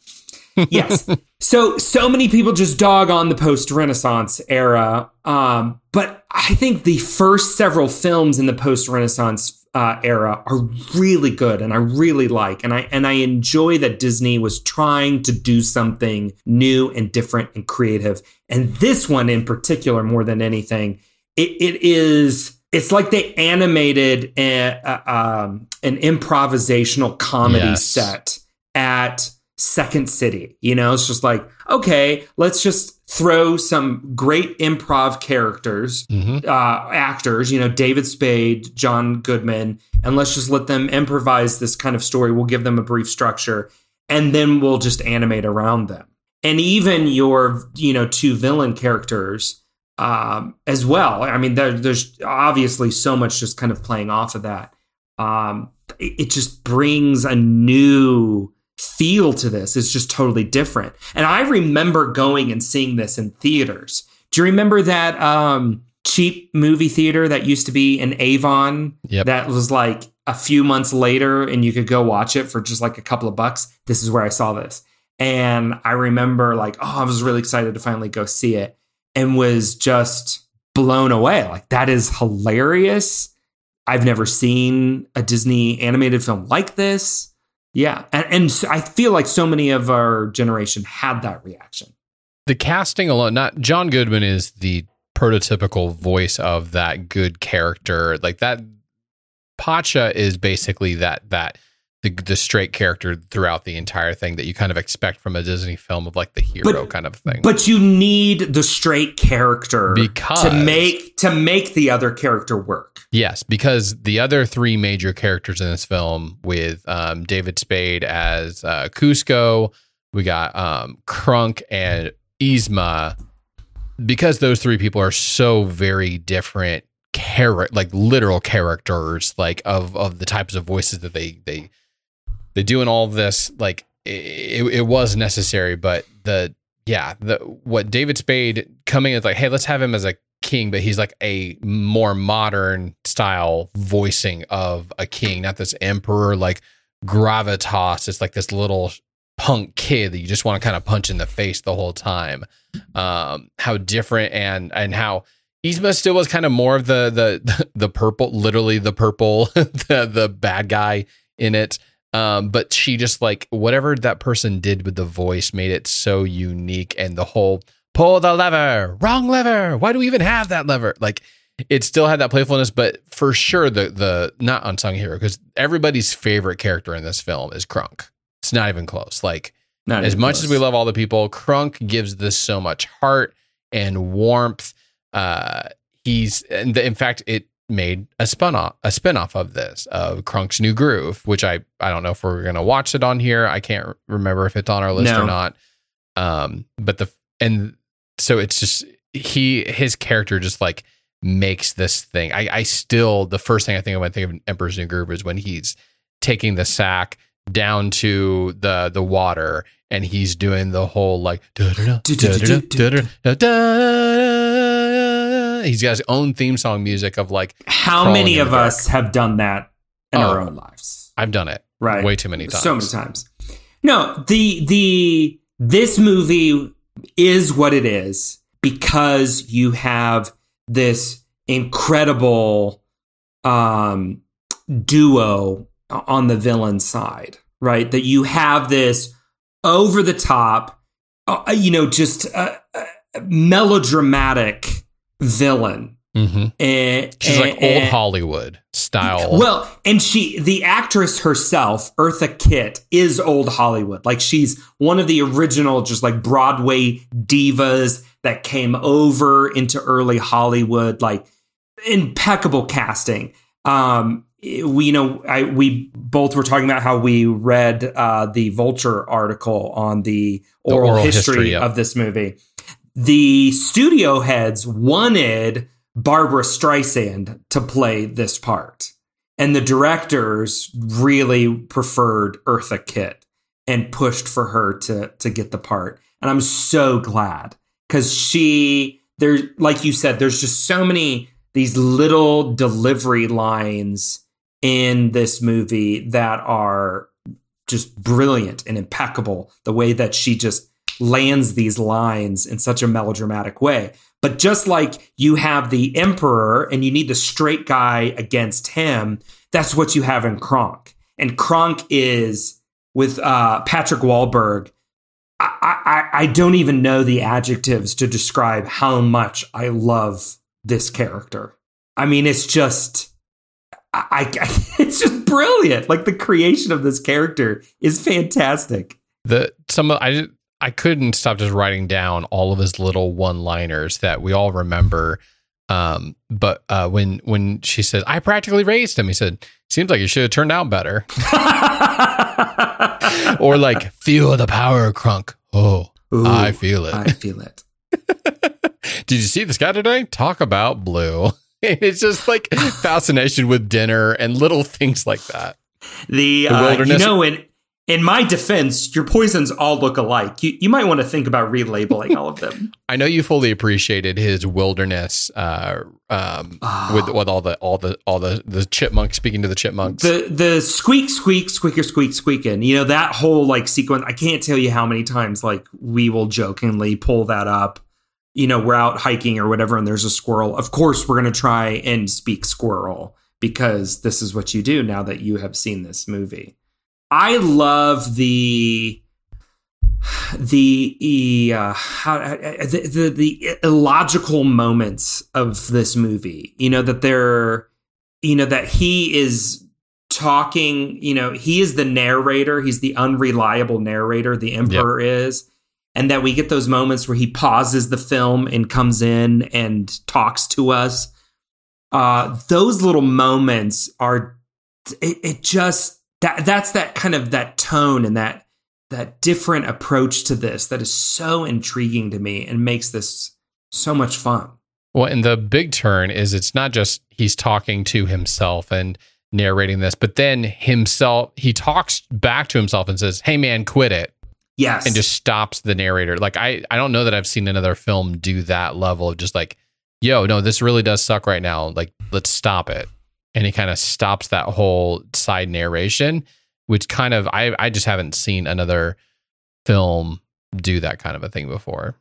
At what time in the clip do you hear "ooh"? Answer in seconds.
346.14-346.26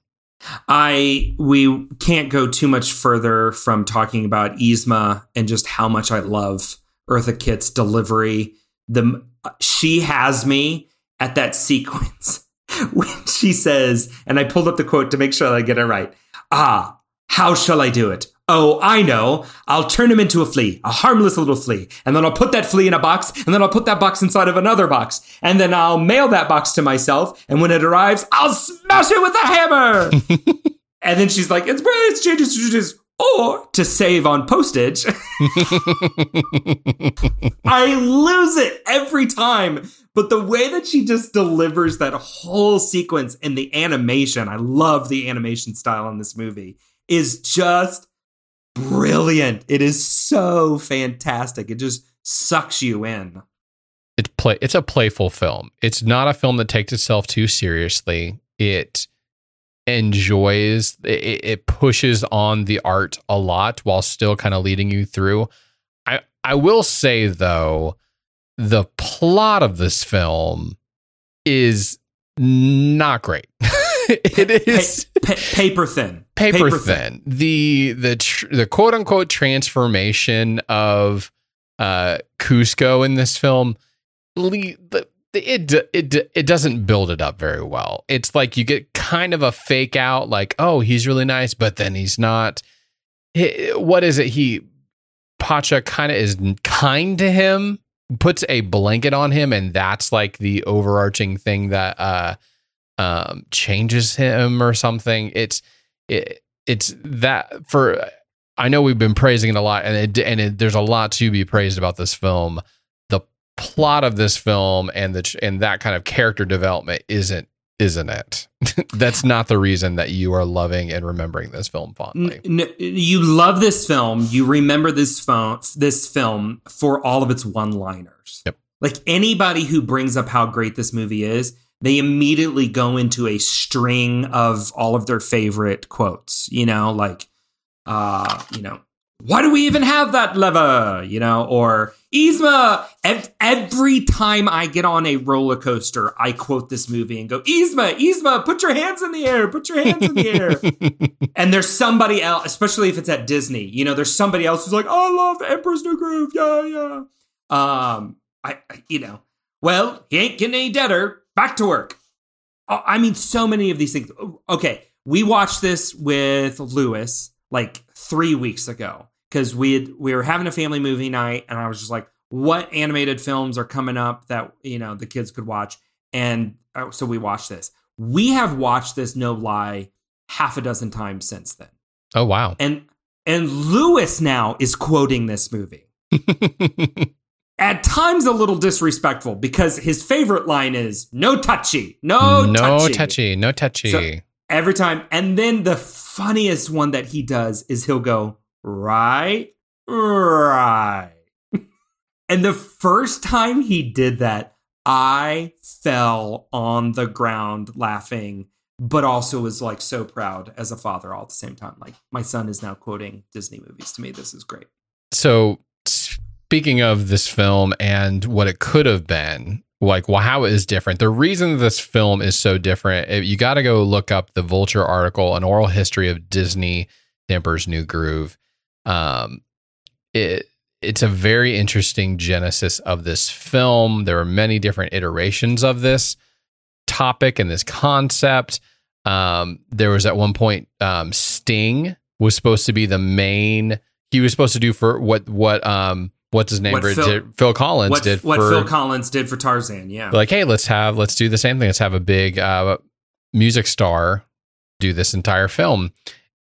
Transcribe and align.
I 0.66 1.34
we 1.39 1.89
can't 2.01 2.30
go 2.30 2.47
too 2.47 2.68
much 2.68 2.91
further 2.91 3.53
from 3.53 3.84
talking 3.84 4.24
about 4.24 4.57
Yzma 4.57 5.26
and 5.34 5.47
just 5.47 5.66
how 5.66 5.91
much 5.91 6.11
I 6.11 6.20
love 6.20 6.78
Eartha 7.11 7.39
Kitt's 7.39 7.68
delivery. 7.68 8.55
The 8.89 9.22
she 9.61 10.01
has 10.01 10.47
me 10.47 10.89
at 11.20 11.34
that 11.34 11.55
sequence 11.55 12.47
when 12.95 13.09
she 13.26 13.53
says, 13.53 14.11
and 14.26 14.39
I 14.41 14.45
pulled 14.45 14.68
up 14.68 14.78
the 14.78 14.84
quote 14.84 15.11
to 15.11 15.18
make 15.18 15.34
sure 15.34 15.51
that 15.51 15.57
I 15.57 15.61
get 15.61 15.76
it 15.76 15.84
right. 15.84 16.14
Ah, 16.51 16.99
how 17.28 17.55
shall 17.55 17.82
I 17.82 17.91
do 17.91 18.11
it? 18.11 18.26
Oh, 18.49 18.78
I 18.80 19.03
know. 19.03 19.44
I'll 19.66 19.88
turn 19.88 20.09
him 20.11 20.20
into 20.20 20.40
a 20.40 20.47
flea, 20.47 20.80
a 20.84 20.92
harmless 20.92 21.36
little 21.36 21.57
flea. 21.57 21.88
And 22.05 22.14
then 22.14 22.24
I'll 22.24 22.30
put 22.30 22.53
that 22.53 22.64
flea 22.64 22.86
in 22.86 22.94
a 22.94 22.99
box, 22.99 23.32
and 23.44 23.53
then 23.53 23.61
I'll 23.61 23.68
put 23.68 23.86
that 23.86 23.99
box 23.99 24.22
inside 24.22 24.47
of 24.47 24.57
another 24.57 24.86
box. 24.86 25.20
And 25.42 25.59
then 25.59 25.74
I'll 25.74 25.99
mail 25.99 26.28
that 26.28 26.49
box 26.49 26.70
to 26.72 26.82
myself. 26.82 27.44
And 27.49 27.61
when 27.61 27.72
it 27.72 27.82
arrives, 27.82 28.24
I'll 28.30 28.53
smash 28.53 29.11
it 29.11 29.20
with 29.20 29.34
a 29.34 29.47
hammer. 29.47 30.11
and 31.03 31.18
then 31.18 31.28
she's 31.28 31.51
like, 31.51 31.64
it's 31.66 31.82
it's 31.84 32.24
changes, 32.24 32.55
changes. 32.57 32.94
Or 33.18 33.66
to 33.72 33.84
save 33.84 34.26
on 34.26 34.47
postage. 34.47 35.05
I 37.64 37.94
lose 37.99 38.57
it 38.59 38.82
every 38.86 39.26
time. 39.26 39.90
But 40.14 40.30
the 40.30 40.44
way 40.44 40.68
that 40.68 40.86
she 40.86 41.05
just 41.05 41.32
delivers 41.32 41.99
that 41.99 42.12
whole 42.12 42.78
sequence 42.78 43.36
and 43.42 43.57
the 43.57 43.74
animation, 43.74 44.49
I 44.49 44.57
love 44.57 45.09
the 45.09 45.28
animation 45.28 45.74
style 45.74 46.09
in 46.11 46.18
this 46.18 46.36
movie, 46.36 46.76
is 47.09 47.40
just 47.40 48.06
brilliant. 48.77 49.64
It 49.68 49.83
is 49.83 50.07
so 50.07 50.79
fantastic. 50.79 51.70
It 51.70 51.77
just 51.77 52.05
sucks 52.22 52.83
you 52.83 53.05
in. 53.05 53.43
It's 54.16 54.31
play. 54.37 54.59
It's 54.61 54.74
a 54.74 54.83
playful 54.83 55.31
film. 55.31 55.70
It's 55.83 56.03
not 56.03 56.29
a 56.29 56.35
film 56.35 56.57
that 56.59 56.68
takes 56.68 56.93
itself 56.93 57.27
too 57.27 57.47
seriously. 57.47 58.39
It 58.59 59.09
enjoys. 59.87 60.97
It, 61.05 61.45
it 61.45 61.66
pushes 61.66 62.24
on 62.24 62.64
the 62.64 62.81
art 62.85 63.18
a 63.29 63.39
lot 63.39 63.81
while 63.81 64.03
still 64.03 64.37
kind 64.37 64.55
of 64.55 64.64
leading 64.64 64.91
you 64.91 65.05
through. 65.05 65.49
I 66.07 66.20
I 66.45 66.55
will 66.55 66.83
say 66.83 67.27
though, 67.27 67.97
the 68.57 68.85
plot 68.97 69.62
of 69.62 69.77
this 69.79 70.05
film 70.05 70.77
is 71.45 71.99
not 72.39 73.22
great. 73.22 73.47
it 74.09 74.68
is 74.68 75.07
Pa- 75.22 75.35
pa- 75.35 75.41
paper 75.53 75.87
thin. 75.87 76.26
Paper, 76.37 76.70
thin. 76.70 77.22
The 77.26 77.93
the 77.93 78.16
tr- 78.16 78.55
the 78.55 78.66
quote 78.66 78.95
unquote 78.95 79.28
transformation 79.28 80.61
of 80.68 81.32
uh 81.78 82.18
Kuzco 82.39 83.05
in 83.05 83.14
this 83.14 83.37
film 83.37 83.76
le- 84.37 84.51
the, 84.51 85.09
it 85.32 85.72
it 85.93 86.30
it 86.34 86.47
doesn't 86.47 86.84
build 86.84 87.11
it 87.11 87.20
up 87.20 87.39
very 87.39 87.62
well. 87.62 88.05
It's 88.09 88.34
like 88.34 88.57
you 88.57 88.64
get 88.64 88.93
kind 88.93 89.34
of 89.34 89.43
a 89.43 89.53
fake 89.53 89.97
out 89.97 90.28
like 90.28 90.55
oh 90.59 90.80
he's 90.80 91.07
really 91.07 91.24
nice 91.24 91.55
but 91.55 91.76
then 91.76 91.95
he's 91.95 92.18
not. 92.18 92.62
He- 93.34 93.72
what 93.74 94.05
is 94.05 94.18
it 94.18 94.28
he 94.28 94.61
Pacha 95.39 95.82
kind 95.82 96.11
of 96.11 96.16
is 96.18 96.37
kind 96.64 97.18
to 97.18 97.30
him 97.30 97.78
puts 98.20 98.45
a 98.49 98.61
blanket 98.62 99.12
on 99.12 99.32
him 99.32 99.53
and 99.53 99.74
that's 99.74 100.12
like 100.12 100.39
the 100.39 100.62
overarching 100.64 101.37
thing 101.37 101.70
that 101.70 101.99
uh 101.99 102.37
um 102.99 103.45
changes 103.51 104.14
him 104.16 104.62
or 104.62 104.72
something 104.72 105.32
it's 105.34 105.61
it, 106.09 106.43
it's 106.67 106.95
that 107.05 107.69
for 107.69 108.09
I 108.59 108.69
know 108.69 108.83
we've 108.83 108.99
been 108.99 109.15
praising 109.15 109.51
it 109.51 109.57
a 109.57 109.61
lot 109.61 109.85
and 109.85 109.97
it, 109.97 110.25
and 110.25 110.41
it, 110.41 110.59
there's 110.59 110.75
a 110.75 110.81
lot 110.81 111.13
to 111.13 111.31
be 111.31 111.45
praised 111.45 111.79
about 111.79 111.97
this 111.97 112.15
film 112.15 112.61
the 113.09 113.21
plot 113.57 114.05
of 114.05 114.17
this 114.17 114.37
film 114.37 114.91
and 114.95 115.15
the 115.15 115.39
and 115.43 115.61
that 115.61 115.81
kind 115.81 115.97
of 115.97 116.05
character 116.05 116.45
development 116.45 117.03
isn't 117.09 117.49
isn't 117.79 118.09
it 118.09 118.49
that's 118.95 119.23
not 119.23 119.49
the 119.49 119.59
reason 119.59 119.97
that 119.97 120.11
you 120.11 120.33
are 120.33 120.45
loving 120.47 120.91
and 120.91 121.05
remembering 121.05 121.51
this 121.51 121.69
film 121.69 121.93
fondly 121.95 122.41
N- 122.45 122.61
n- 122.61 122.75
you 122.79 123.23
love 123.23 123.61
this 123.61 123.87
film. 123.87 124.27
You 124.31 124.47
remember 124.47 124.91
this 124.91 125.21
phone, 125.21 125.61
this 125.77 126.09
film 126.09 126.63
for 126.69 127.05
all 127.05 127.23
of 127.23 127.31
its 127.31 127.45
one-liners. 127.45 128.43
Yep. 128.47 128.57
Like 128.81 128.97
anybody 129.07 129.65
who 129.65 129.83
brings 129.83 130.17
up 130.17 130.29
how 130.29 130.47
great 130.47 130.77
this 130.77 130.93
movie 130.93 131.25
is, 131.25 131.57
they 131.81 131.99
immediately 131.99 132.68
go 132.68 132.97
into 132.97 133.27
a 133.27 133.39
string 133.39 134.24
of 134.27 134.72
all 134.72 134.95
of 134.95 135.07
their 135.07 135.20
favorite 135.20 135.89
quotes. 135.89 136.49
You 136.51 136.66
know, 136.66 136.93
like, 136.93 137.29
uh, 137.87 138.43
you 138.55 138.62
know, 138.62 138.81
why 139.22 139.43
do 139.43 139.51
we 139.51 139.66
even 139.66 139.83
have 139.83 140.12
that 140.12 140.37
lever? 140.37 141.05
You 141.07 141.20
know, 141.20 141.45
or 141.47 141.95
Yzma. 142.14 142.87
Ev- 143.05 143.31
every 143.41 144.05
time 144.05 144.49
I 144.49 144.66
get 144.66 144.85
on 144.85 145.07
a 145.07 145.16
roller 145.16 145.57
coaster, 145.57 146.12
I 146.20 146.33
quote 146.33 146.68
this 146.70 146.89
movie 146.89 147.20
and 147.20 147.29
go, 147.29 147.41
Yzma, 147.43 147.99
Yzma, 147.99 148.45
put 148.45 148.62
your 148.62 148.74
hands 148.74 149.01
in 149.03 149.12
the 149.12 149.27
air, 149.27 149.47
put 149.49 149.68
your 149.68 149.83
hands 149.85 150.05
in 150.05 150.14
the 150.14 150.29
air. 150.29 151.29
and 151.37 151.53
there's 151.53 151.68
somebody 151.68 152.20
else, 152.22 152.45
especially 152.47 152.89
if 152.89 152.99
it's 152.99 153.09
at 153.09 153.27
Disney, 153.27 153.64
you 153.64 153.85
know, 153.85 153.95
there's 153.95 154.14
somebody 154.14 154.45
else 154.47 154.64
who's 154.64 154.72
like, 154.72 154.87
I 154.89 155.11
love 155.11 155.41
Emperor's 155.43 155.83
New 155.83 155.97
Groove. 155.97 156.33
Yeah, 156.35 156.64
yeah. 156.64 156.95
Um, 157.51 158.16
I, 158.43 158.59
I- 158.70 158.83
you 158.89 158.99
know, 158.99 159.20
well, 159.62 160.05
he 160.11 160.18
ain't 160.18 160.39
getting 160.39 160.55
any 160.55 160.70
deader. 160.70 161.22
Back 161.37 161.57
to 161.57 161.66
work. 161.66 161.99
Oh, 162.68 162.82
I 162.84 162.99
mean, 162.99 163.14
so 163.14 163.47
many 163.47 163.70
of 163.70 163.78
these 163.78 163.93
things. 163.93 164.11
Okay, 164.49 164.89
we 165.05 165.22
watched 165.22 165.61
this 165.61 165.95
with 165.95 166.59
Lewis 166.59 167.30
like 167.51 167.84
three 167.95 168.34
weeks 168.34 168.66
ago 168.66 169.07
because 169.30 169.55
we 169.55 169.74
had, 169.74 169.89
we 169.99 170.14
were 170.14 170.22
having 170.22 170.49
a 170.49 170.53
family 170.53 170.80
movie 170.80 171.11
night, 171.11 171.45
and 171.49 171.59
I 171.59 171.68
was 171.68 171.78
just 171.78 171.91
like, 171.91 172.09
"What 172.30 172.72
animated 172.72 173.20
films 173.20 173.59
are 173.59 173.64
coming 173.64 173.97
up 173.97 174.26
that 174.26 174.53
you 174.62 174.80
know 174.80 174.97
the 174.97 175.07
kids 175.07 175.30
could 175.30 175.47
watch?" 175.47 175.76
And 176.12 176.57
uh, 176.74 176.91
so 176.91 177.07
we 177.07 177.18
watched 177.18 177.51
this. 177.51 177.70
We 177.99 178.30
have 178.30 178.57
watched 178.57 178.97
this, 178.97 179.14
no 179.14 179.32
lie, 179.32 179.91
half 180.28 180.57
a 180.57 180.61
dozen 180.61 180.91
times 180.91 181.28
since 181.28 181.55
then, 181.55 181.68
oh 182.14 182.24
wow 182.24 182.57
and 182.59 182.87
and 183.26 183.49
Lewis 183.49 184.20
now 184.20 184.57
is 184.59 184.74
quoting 184.74 185.26
this 185.26 185.53
movie 185.53 185.87
at 187.59 187.83
times 187.83 188.27
a 188.27 188.33
little 188.33 188.57
disrespectful 188.57 189.35
because 189.35 189.79
his 189.79 190.03
favorite 190.03 190.47
line 190.47 190.75
is 190.75 191.09
"No 191.13 191.41
touchy, 191.41 191.99
no, 192.03 192.45
no 192.45 192.79
touchy." 192.79 192.93
touchy 192.95 193.37
no 193.37 193.53
touchy 193.53 193.91
So- 193.91 194.11
every 194.51 194.75
time. 194.75 195.03
And 195.11 195.39
then 195.39 195.63
the 195.65 195.77
funniest 195.77 196.71
one 196.71 196.91
that 196.93 197.07
he 197.07 197.23
does 197.23 197.65
is 197.69 197.85
he'll 197.87 197.99
go, 198.01 198.37
right, 198.63 199.55
right. 199.89 201.13
and 202.29 202.45
the 202.45 202.53
first 202.53 203.23
time 203.23 203.63
he 203.63 203.83
did 203.83 204.19
that, 204.21 204.55
I 204.85 205.53
fell 205.63 206.49
on 206.53 206.93
the 206.93 207.07
ground 207.07 207.75
laughing, 207.75 208.47
but 208.79 209.03
also 209.05 209.41
was 209.41 209.61
like 209.61 209.81
so 209.81 210.05
proud 210.05 210.53
as 210.57 210.71
a 210.71 210.77
father 210.77 211.13
all 211.13 211.23
at 211.23 211.31
the 211.31 211.35
same 211.35 211.57
time. 211.57 211.75
Like, 211.81 211.95
my 212.13 212.23
son 212.23 212.49
is 212.49 212.63
now 212.63 212.75
quoting 212.75 213.25
Disney 213.33 213.61
movies 213.67 213.93
to 213.93 214.01
me. 214.03 214.11
This 214.13 214.33
is 214.35 214.45
great. 214.45 214.67
so 215.13 215.59
speaking 216.47 216.80
of 216.80 217.09
this 217.09 217.28
film 217.28 217.74
and 217.80 218.24
what 218.24 218.47
it 218.47 218.59
could 218.59 218.86
have 218.86 219.07
been 219.07 219.62
like 219.80 220.09
well, 220.09 220.22
how 220.22 220.44
it 220.44 220.53
is 220.53 220.64
different 220.64 220.99
the 220.99 221.09
reason 221.09 221.59
this 221.59 221.78
film 221.78 222.22
is 222.22 222.38
so 222.38 222.57
different 222.57 223.24
you 223.24 223.36
got 223.36 223.55
to 223.55 223.62
go 223.62 223.82
look 223.82 224.11
up 224.11 224.32
the 224.34 224.42
vulture 224.42 224.84
article 224.84 225.36
an 225.36 225.44
oral 225.44 225.66
history 225.66 226.09
of 226.09 226.30
disney 226.30 226.88
the 227.28 227.34
emperor's 227.34 227.68
new 227.68 227.84
groove. 227.84 228.36
Um 228.84 229.42
it 230.14 230.47
it's 230.82 231.03
a 231.03 231.09
very 231.09 231.57
interesting 231.57 232.18
genesis 232.18 232.78
of 232.80 233.05
this 233.05 233.30
film. 233.30 234.05
There 234.05 234.20
are 234.20 234.26
many 234.26 234.59
different 234.59 234.92
iterations 234.92 235.64
of 235.64 235.80
this 235.80 236.16
topic 236.86 237.38
and 237.38 237.51
this 237.51 237.64
concept. 237.64 238.61
Um 239.05 239.61
there 239.70 239.90
was 239.90 240.07
at 240.07 240.16
one 240.16 240.32
point 240.32 240.68
um 240.80 241.12
sting 241.12 241.97
was 242.18 242.34
supposed 242.34 242.66
to 242.66 242.72
be 242.72 242.86
the 242.86 242.99
main 242.99 243.78
he 244.11 244.20
was 244.20 244.30
supposed 244.30 244.55
to 244.55 244.61
do 244.61 244.72
for 244.72 245.01
what 245.01 245.28
what 245.28 245.66
um 245.66 246.12
what's 246.37 246.51
his 246.53 246.61
name 246.61 246.72
What 246.74 246.84
Phil- 246.84 247.05
did, 247.07 247.34
Phil 247.37 247.53
Collins 247.53 247.91
What, 247.91 248.03
did 248.03 248.22
what 248.22 248.37
for 248.37 248.51
Phil 248.51 248.64
Collins 248.64 249.11
did 249.11 249.28
for 249.28 249.37
Tarzan, 249.37 249.91
yeah. 249.91 250.11
like 250.11 250.30
hey 250.30 250.45
let's 250.45 250.66
have 250.66 250.97
let's 250.97 251.14
do 251.16 251.28
the 251.28 251.39
same 251.39 251.59
thing. 251.59 251.68
Let's 251.68 251.78
have 251.78 251.95
a 251.95 252.01
big 252.01 252.39
uh 252.39 252.78
music 253.32 253.66
star 253.66 254.24
do 254.78 254.93
this 254.93 255.14
entire 255.14 255.49
film. 255.49 255.93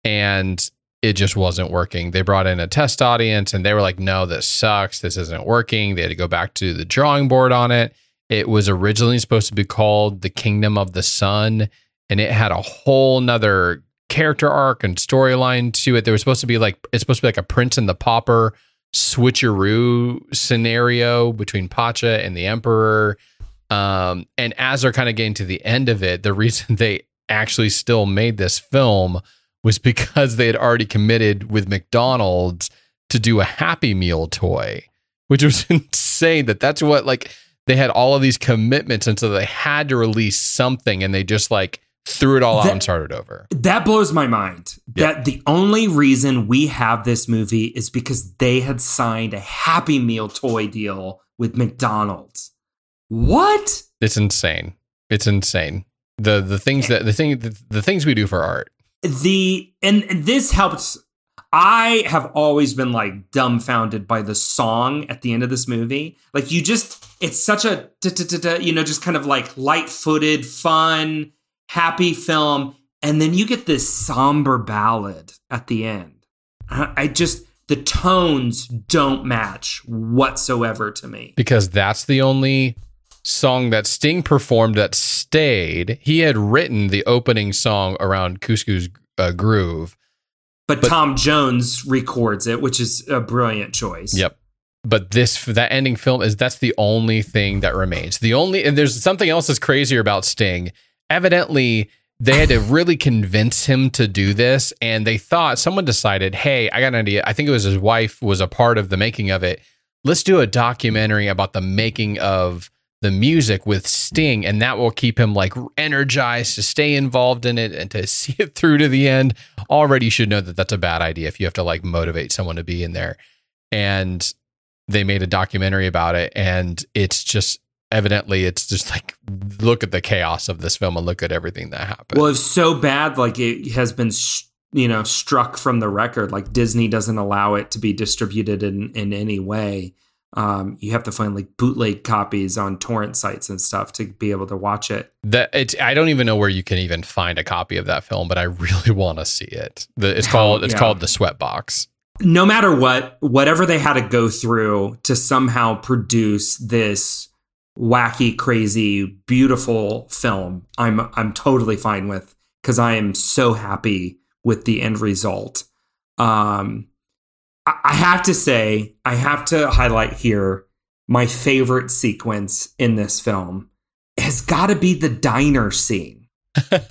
And 0.04 0.70
it 1.02 1.14
just 1.14 1.36
wasn't 1.36 1.70
working. 1.70 2.10
They 2.10 2.22
brought 2.22 2.46
in 2.46 2.60
a 2.60 2.66
test 2.66 3.02
audience 3.02 3.52
and 3.54 3.64
they 3.64 3.74
were 3.74 3.82
like 3.82 3.98
no 3.98 4.26
this 4.26 4.46
sucks. 4.46 5.00
This 5.00 5.16
isn't 5.16 5.46
working. 5.46 5.94
They 5.94 6.02
had 6.02 6.08
to 6.08 6.14
go 6.14 6.28
back 6.28 6.54
to 6.54 6.72
the 6.72 6.84
drawing 6.84 7.28
board 7.28 7.52
on 7.52 7.70
it. 7.72 7.94
It 8.28 8.48
was 8.48 8.68
originally 8.68 9.18
supposed 9.18 9.48
to 9.48 9.54
be 9.54 9.64
called 9.64 10.20
the 10.20 10.30
kingdom 10.30 10.76
of 10.78 10.92
the 10.92 11.02
sun 11.02 11.68
and 12.10 12.20
it 12.20 12.30
had 12.30 12.52
a 12.52 12.62
whole 12.62 13.20
nother 13.20 13.82
character 14.08 14.48
arc 14.48 14.84
and 14.84 14.96
storyline 14.96 15.72
to 15.72 15.96
it. 15.96 16.04
There 16.04 16.12
was 16.12 16.20
supposed 16.20 16.40
to 16.40 16.46
be 16.46 16.58
like 16.58 16.78
it's 16.92 17.02
supposed 17.02 17.18
to 17.18 17.22
be 17.22 17.28
like 17.28 17.36
a 17.36 17.42
prince 17.42 17.78
and 17.78 17.88
the 17.88 17.94
pauper 17.94 18.54
switcheroo 18.96 20.34
scenario 20.34 21.30
between 21.30 21.68
Pacha 21.68 22.24
and 22.24 22.34
the 22.34 22.46
Emperor. 22.46 23.18
Um, 23.68 24.26
and 24.38 24.54
as 24.58 24.82
they're 24.82 24.92
kind 24.92 25.10
of 25.10 25.16
getting 25.16 25.34
to 25.34 25.44
the 25.44 25.62
end 25.64 25.90
of 25.90 26.02
it, 26.02 26.22
the 26.22 26.32
reason 26.32 26.76
they 26.76 27.02
actually 27.28 27.68
still 27.68 28.06
made 28.06 28.38
this 28.38 28.58
film 28.58 29.20
was 29.62 29.78
because 29.78 30.36
they 30.36 30.46
had 30.46 30.56
already 30.56 30.86
committed 30.86 31.50
with 31.50 31.68
McDonald's 31.68 32.70
to 33.10 33.18
do 33.18 33.40
a 33.40 33.44
Happy 33.44 33.92
Meal 33.94 34.28
toy, 34.28 34.84
which 35.28 35.42
was 35.42 35.66
insane. 35.70 36.46
That 36.46 36.60
that's 36.60 36.82
what 36.82 37.04
like 37.04 37.30
they 37.66 37.76
had 37.76 37.90
all 37.90 38.14
of 38.14 38.22
these 38.22 38.38
commitments, 38.38 39.06
and 39.06 39.18
so 39.18 39.28
they 39.28 39.44
had 39.44 39.88
to 39.90 39.96
release 39.96 40.38
something, 40.38 41.02
and 41.02 41.12
they 41.12 41.24
just 41.24 41.50
like 41.50 41.80
threw 42.06 42.36
it 42.36 42.42
all 42.42 42.60
out 42.60 42.70
and 42.70 42.82
started 42.82 43.12
over. 43.12 43.46
That 43.50 43.84
blows 43.84 44.12
my 44.12 44.26
mind. 44.26 44.76
Yeah. 44.94 45.12
That 45.12 45.24
the 45.24 45.42
only 45.46 45.88
reason 45.88 46.46
we 46.46 46.68
have 46.68 47.04
this 47.04 47.28
movie 47.28 47.66
is 47.66 47.90
because 47.90 48.34
they 48.34 48.60
had 48.60 48.80
signed 48.80 49.34
a 49.34 49.40
Happy 49.40 49.98
Meal 49.98 50.28
toy 50.28 50.68
deal 50.68 51.20
with 51.36 51.56
McDonald's. 51.56 52.52
What? 53.08 53.82
It's 54.00 54.16
insane. 54.16 54.74
It's 55.10 55.26
insane. 55.26 55.84
The 56.18 56.40
the 56.40 56.58
things 56.58 56.88
that 56.88 57.04
the 57.04 57.12
thing 57.12 57.38
the, 57.38 57.60
the 57.68 57.82
things 57.82 58.06
we 58.06 58.14
do 58.14 58.26
for 58.26 58.42
art. 58.42 58.70
The 59.02 59.72
and 59.82 60.04
this 60.10 60.52
helps. 60.52 60.98
I 61.52 62.04
have 62.06 62.32
always 62.34 62.74
been 62.74 62.92
like 62.92 63.30
dumbfounded 63.30 64.06
by 64.06 64.20
the 64.20 64.34
song 64.34 65.08
at 65.08 65.22
the 65.22 65.32
end 65.32 65.42
of 65.42 65.48
this 65.48 65.66
movie. 65.68 66.18
Like 66.34 66.50
you 66.50 66.60
just, 66.60 67.06
it's 67.20 67.42
such 67.42 67.64
a 67.64 67.88
you 68.60 68.72
know, 68.72 68.82
just 68.82 69.00
kind 69.00 69.16
of 69.16 69.24
like 69.26 69.56
light-footed, 69.56 70.44
fun, 70.44 71.32
happy 71.68 72.14
film, 72.14 72.76
and 73.02 73.20
then 73.20 73.34
you 73.34 73.46
get 73.46 73.66
this 73.66 73.88
somber 73.92 74.58
ballad 74.58 75.32
at 75.50 75.66
the 75.66 75.84
end. 75.86 76.26
I 76.68 77.06
just 77.08 77.44
the 77.68 77.76
tones 77.76 78.66
don't 78.66 79.24
match 79.24 79.82
whatsoever 79.86 80.90
to 80.92 81.08
me. 81.08 81.34
because 81.36 81.68
that's 81.68 82.04
the 82.04 82.22
only 82.22 82.76
song 83.24 83.70
that 83.70 83.86
Sting 83.86 84.22
performed 84.22 84.76
that 84.76 84.94
stayed. 84.94 85.98
He 86.00 86.20
had 86.20 86.36
written 86.36 86.88
the 86.88 87.04
opening 87.06 87.52
song 87.52 87.96
around 87.98 88.40
Kuzco's 88.40 88.88
uh, 89.18 89.32
Groove. 89.32 89.96
But, 90.68 90.80
But- 90.80 90.88
Tom 90.88 91.16
Jones 91.16 91.84
records 91.86 92.46
it, 92.46 92.60
which 92.60 92.80
is 92.80 93.06
a 93.08 93.20
brilliant 93.20 93.74
choice. 93.74 94.16
Yep. 94.16 94.38
But 94.84 95.10
this 95.10 95.44
that 95.46 95.72
ending 95.72 95.96
film 95.96 96.22
is 96.22 96.36
that's 96.36 96.58
the 96.58 96.72
only 96.78 97.20
thing 97.20 97.58
that 97.60 97.74
remains. 97.74 98.18
The 98.18 98.34
only 98.34 98.62
and 98.62 98.78
there's 98.78 99.02
something 99.02 99.28
else 99.28 99.48
that's 99.48 99.58
crazier 99.58 99.98
about 99.98 100.24
Sting. 100.24 100.70
Evidently, 101.10 101.90
they 102.18 102.38
had 102.38 102.48
to 102.48 102.60
really 102.60 102.96
convince 102.96 103.66
him 103.66 103.90
to 103.90 104.08
do 104.08 104.32
this, 104.32 104.72
and 104.80 105.06
they 105.06 105.18
thought 105.18 105.58
someone 105.58 105.84
decided, 105.84 106.34
"Hey, 106.34 106.70
I 106.70 106.80
got 106.80 106.88
an 106.88 106.94
idea." 106.94 107.22
I 107.26 107.32
think 107.32 107.48
it 107.48 107.52
was 107.52 107.64
his 107.64 107.78
wife 107.78 108.22
was 108.22 108.40
a 108.40 108.48
part 108.48 108.78
of 108.78 108.88
the 108.88 108.96
making 108.96 109.30
of 109.30 109.42
it. 109.42 109.60
Let's 110.04 110.22
do 110.22 110.40
a 110.40 110.46
documentary 110.46 111.26
about 111.28 111.52
the 111.52 111.60
making 111.60 112.18
of 112.18 112.70
the 113.02 113.10
music 113.10 113.66
with 113.66 113.86
Sting, 113.86 114.46
and 114.46 114.62
that 114.62 114.78
will 114.78 114.90
keep 114.90 115.20
him 115.20 115.34
like 115.34 115.52
energized 115.76 116.54
to 116.54 116.62
stay 116.62 116.94
involved 116.94 117.44
in 117.44 117.58
it 117.58 117.72
and 117.72 117.90
to 117.90 118.06
see 118.06 118.34
it 118.38 118.54
through 118.54 118.78
to 118.78 118.88
the 118.88 119.08
end. 119.08 119.34
Already, 119.68 120.06
you 120.06 120.10
should 120.10 120.30
know 120.30 120.40
that 120.40 120.56
that's 120.56 120.72
a 120.72 120.78
bad 120.78 121.02
idea 121.02 121.28
if 121.28 121.38
you 121.38 121.46
have 121.46 121.54
to 121.54 121.62
like 121.62 121.84
motivate 121.84 122.32
someone 122.32 122.56
to 122.56 122.64
be 122.64 122.82
in 122.82 122.92
there. 122.92 123.16
And 123.70 124.32
they 124.88 125.04
made 125.04 125.22
a 125.22 125.26
documentary 125.26 125.86
about 125.86 126.14
it, 126.14 126.32
and 126.34 126.82
it's 126.94 127.22
just 127.24 127.60
evidently 127.90 128.44
it's 128.44 128.66
just 128.66 128.90
like 128.90 129.14
look 129.60 129.82
at 129.82 129.90
the 129.90 130.00
chaos 130.00 130.48
of 130.48 130.60
this 130.60 130.76
film 130.76 130.96
and 130.96 131.06
look 131.06 131.22
at 131.22 131.32
everything 131.32 131.70
that 131.70 131.86
happened. 131.86 132.20
Well, 132.20 132.30
it's 132.30 132.40
so 132.40 132.74
bad, 132.74 133.18
like 133.18 133.38
it 133.38 133.72
has 133.72 133.92
been, 133.92 134.10
you 134.72 134.88
know, 134.88 135.02
struck 135.02 135.56
from 135.56 135.80
the 135.80 135.88
record. 135.88 136.32
Like 136.32 136.52
Disney 136.52 136.88
doesn't 136.88 137.18
allow 137.18 137.54
it 137.54 137.70
to 137.72 137.78
be 137.78 137.92
distributed 137.92 138.62
in 138.62 138.92
in 138.92 139.12
any 139.12 139.38
way. 139.38 139.94
Um, 140.32 140.76
you 140.80 140.92
have 140.92 141.04
to 141.04 141.12
find 141.12 141.34
like 141.34 141.56
bootleg 141.56 142.04
copies 142.04 142.58
on 142.58 142.78
torrent 142.78 143.16
sites 143.16 143.48
and 143.48 143.58
stuff 143.58 143.92
to 143.92 144.06
be 144.06 144.32
able 144.32 144.46
to 144.48 144.56
watch 144.56 144.90
it. 144.90 145.10
that 145.22 145.50
it's 145.54 145.74
I 145.80 145.94
don't 145.94 146.08
even 146.08 146.26
know 146.26 146.36
where 146.36 146.48
you 146.48 146.62
can 146.62 146.78
even 146.78 147.02
find 147.02 147.38
a 147.38 147.44
copy 147.44 147.76
of 147.76 147.86
that 147.86 148.04
film, 148.04 148.28
but 148.28 148.36
I 148.36 148.42
really 148.42 148.90
want 148.94 149.18
to 149.18 149.24
see 149.24 149.46
it. 149.46 149.86
The, 149.96 150.16
it's 150.16 150.26
called 150.26 150.64
it's 150.64 150.74
yeah. 150.74 150.78
called 150.78 151.00
the 151.00 151.06
Sweatbox. 151.06 151.88
No 152.20 152.46
matter 152.46 152.74
what, 152.74 153.18
whatever 153.20 153.66
they 153.66 153.78
had 153.78 153.92
to 153.94 154.00
go 154.00 154.30
through 154.30 154.98
to 155.02 155.14
somehow 155.14 155.74
produce 155.74 156.56
this 156.56 157.28
wacky, 157.78 158.36
crazy, 158.36 159.04
beautiful 159.26 160.08
film, 160.08 160.66
I'm 160.78 161.00
I'm 161.14 161.32
totally 161.32 161.76
fine 161.76 162.08
with 162.08 162.34
because 162.62 162.78
I 162.78 162.94
am 162.94 163.14
so 163.14 163.52
happy 163.52 164.18
with 164.44 164.64
the 164.64 164.82
end 164.82 165.00
result. 165.00 165.64
Um, 166.18 166.88
I, 167.66 167.78
I 167.84 167.94
have 167.94 168.22
to 168.24 168.34
say, 168.34 168.96
I 169.04 169.14
have 169.14 169.44
to 169.46 169.70
highlight 169.70 170.14
here 170.14 170.64
my 171.08 171.26
favorite 171.26 171.90
sequence 171.90 172.74
in 172.78 172.96
this 172.96 173.20
film 173.20 173.70
has 174.18 174.40
got 174.40 174.68
to 174.68 174.74
be 174.74 174.94
the 174.94 175.08
diner 175.08 175.70
scene. 175.70 176.26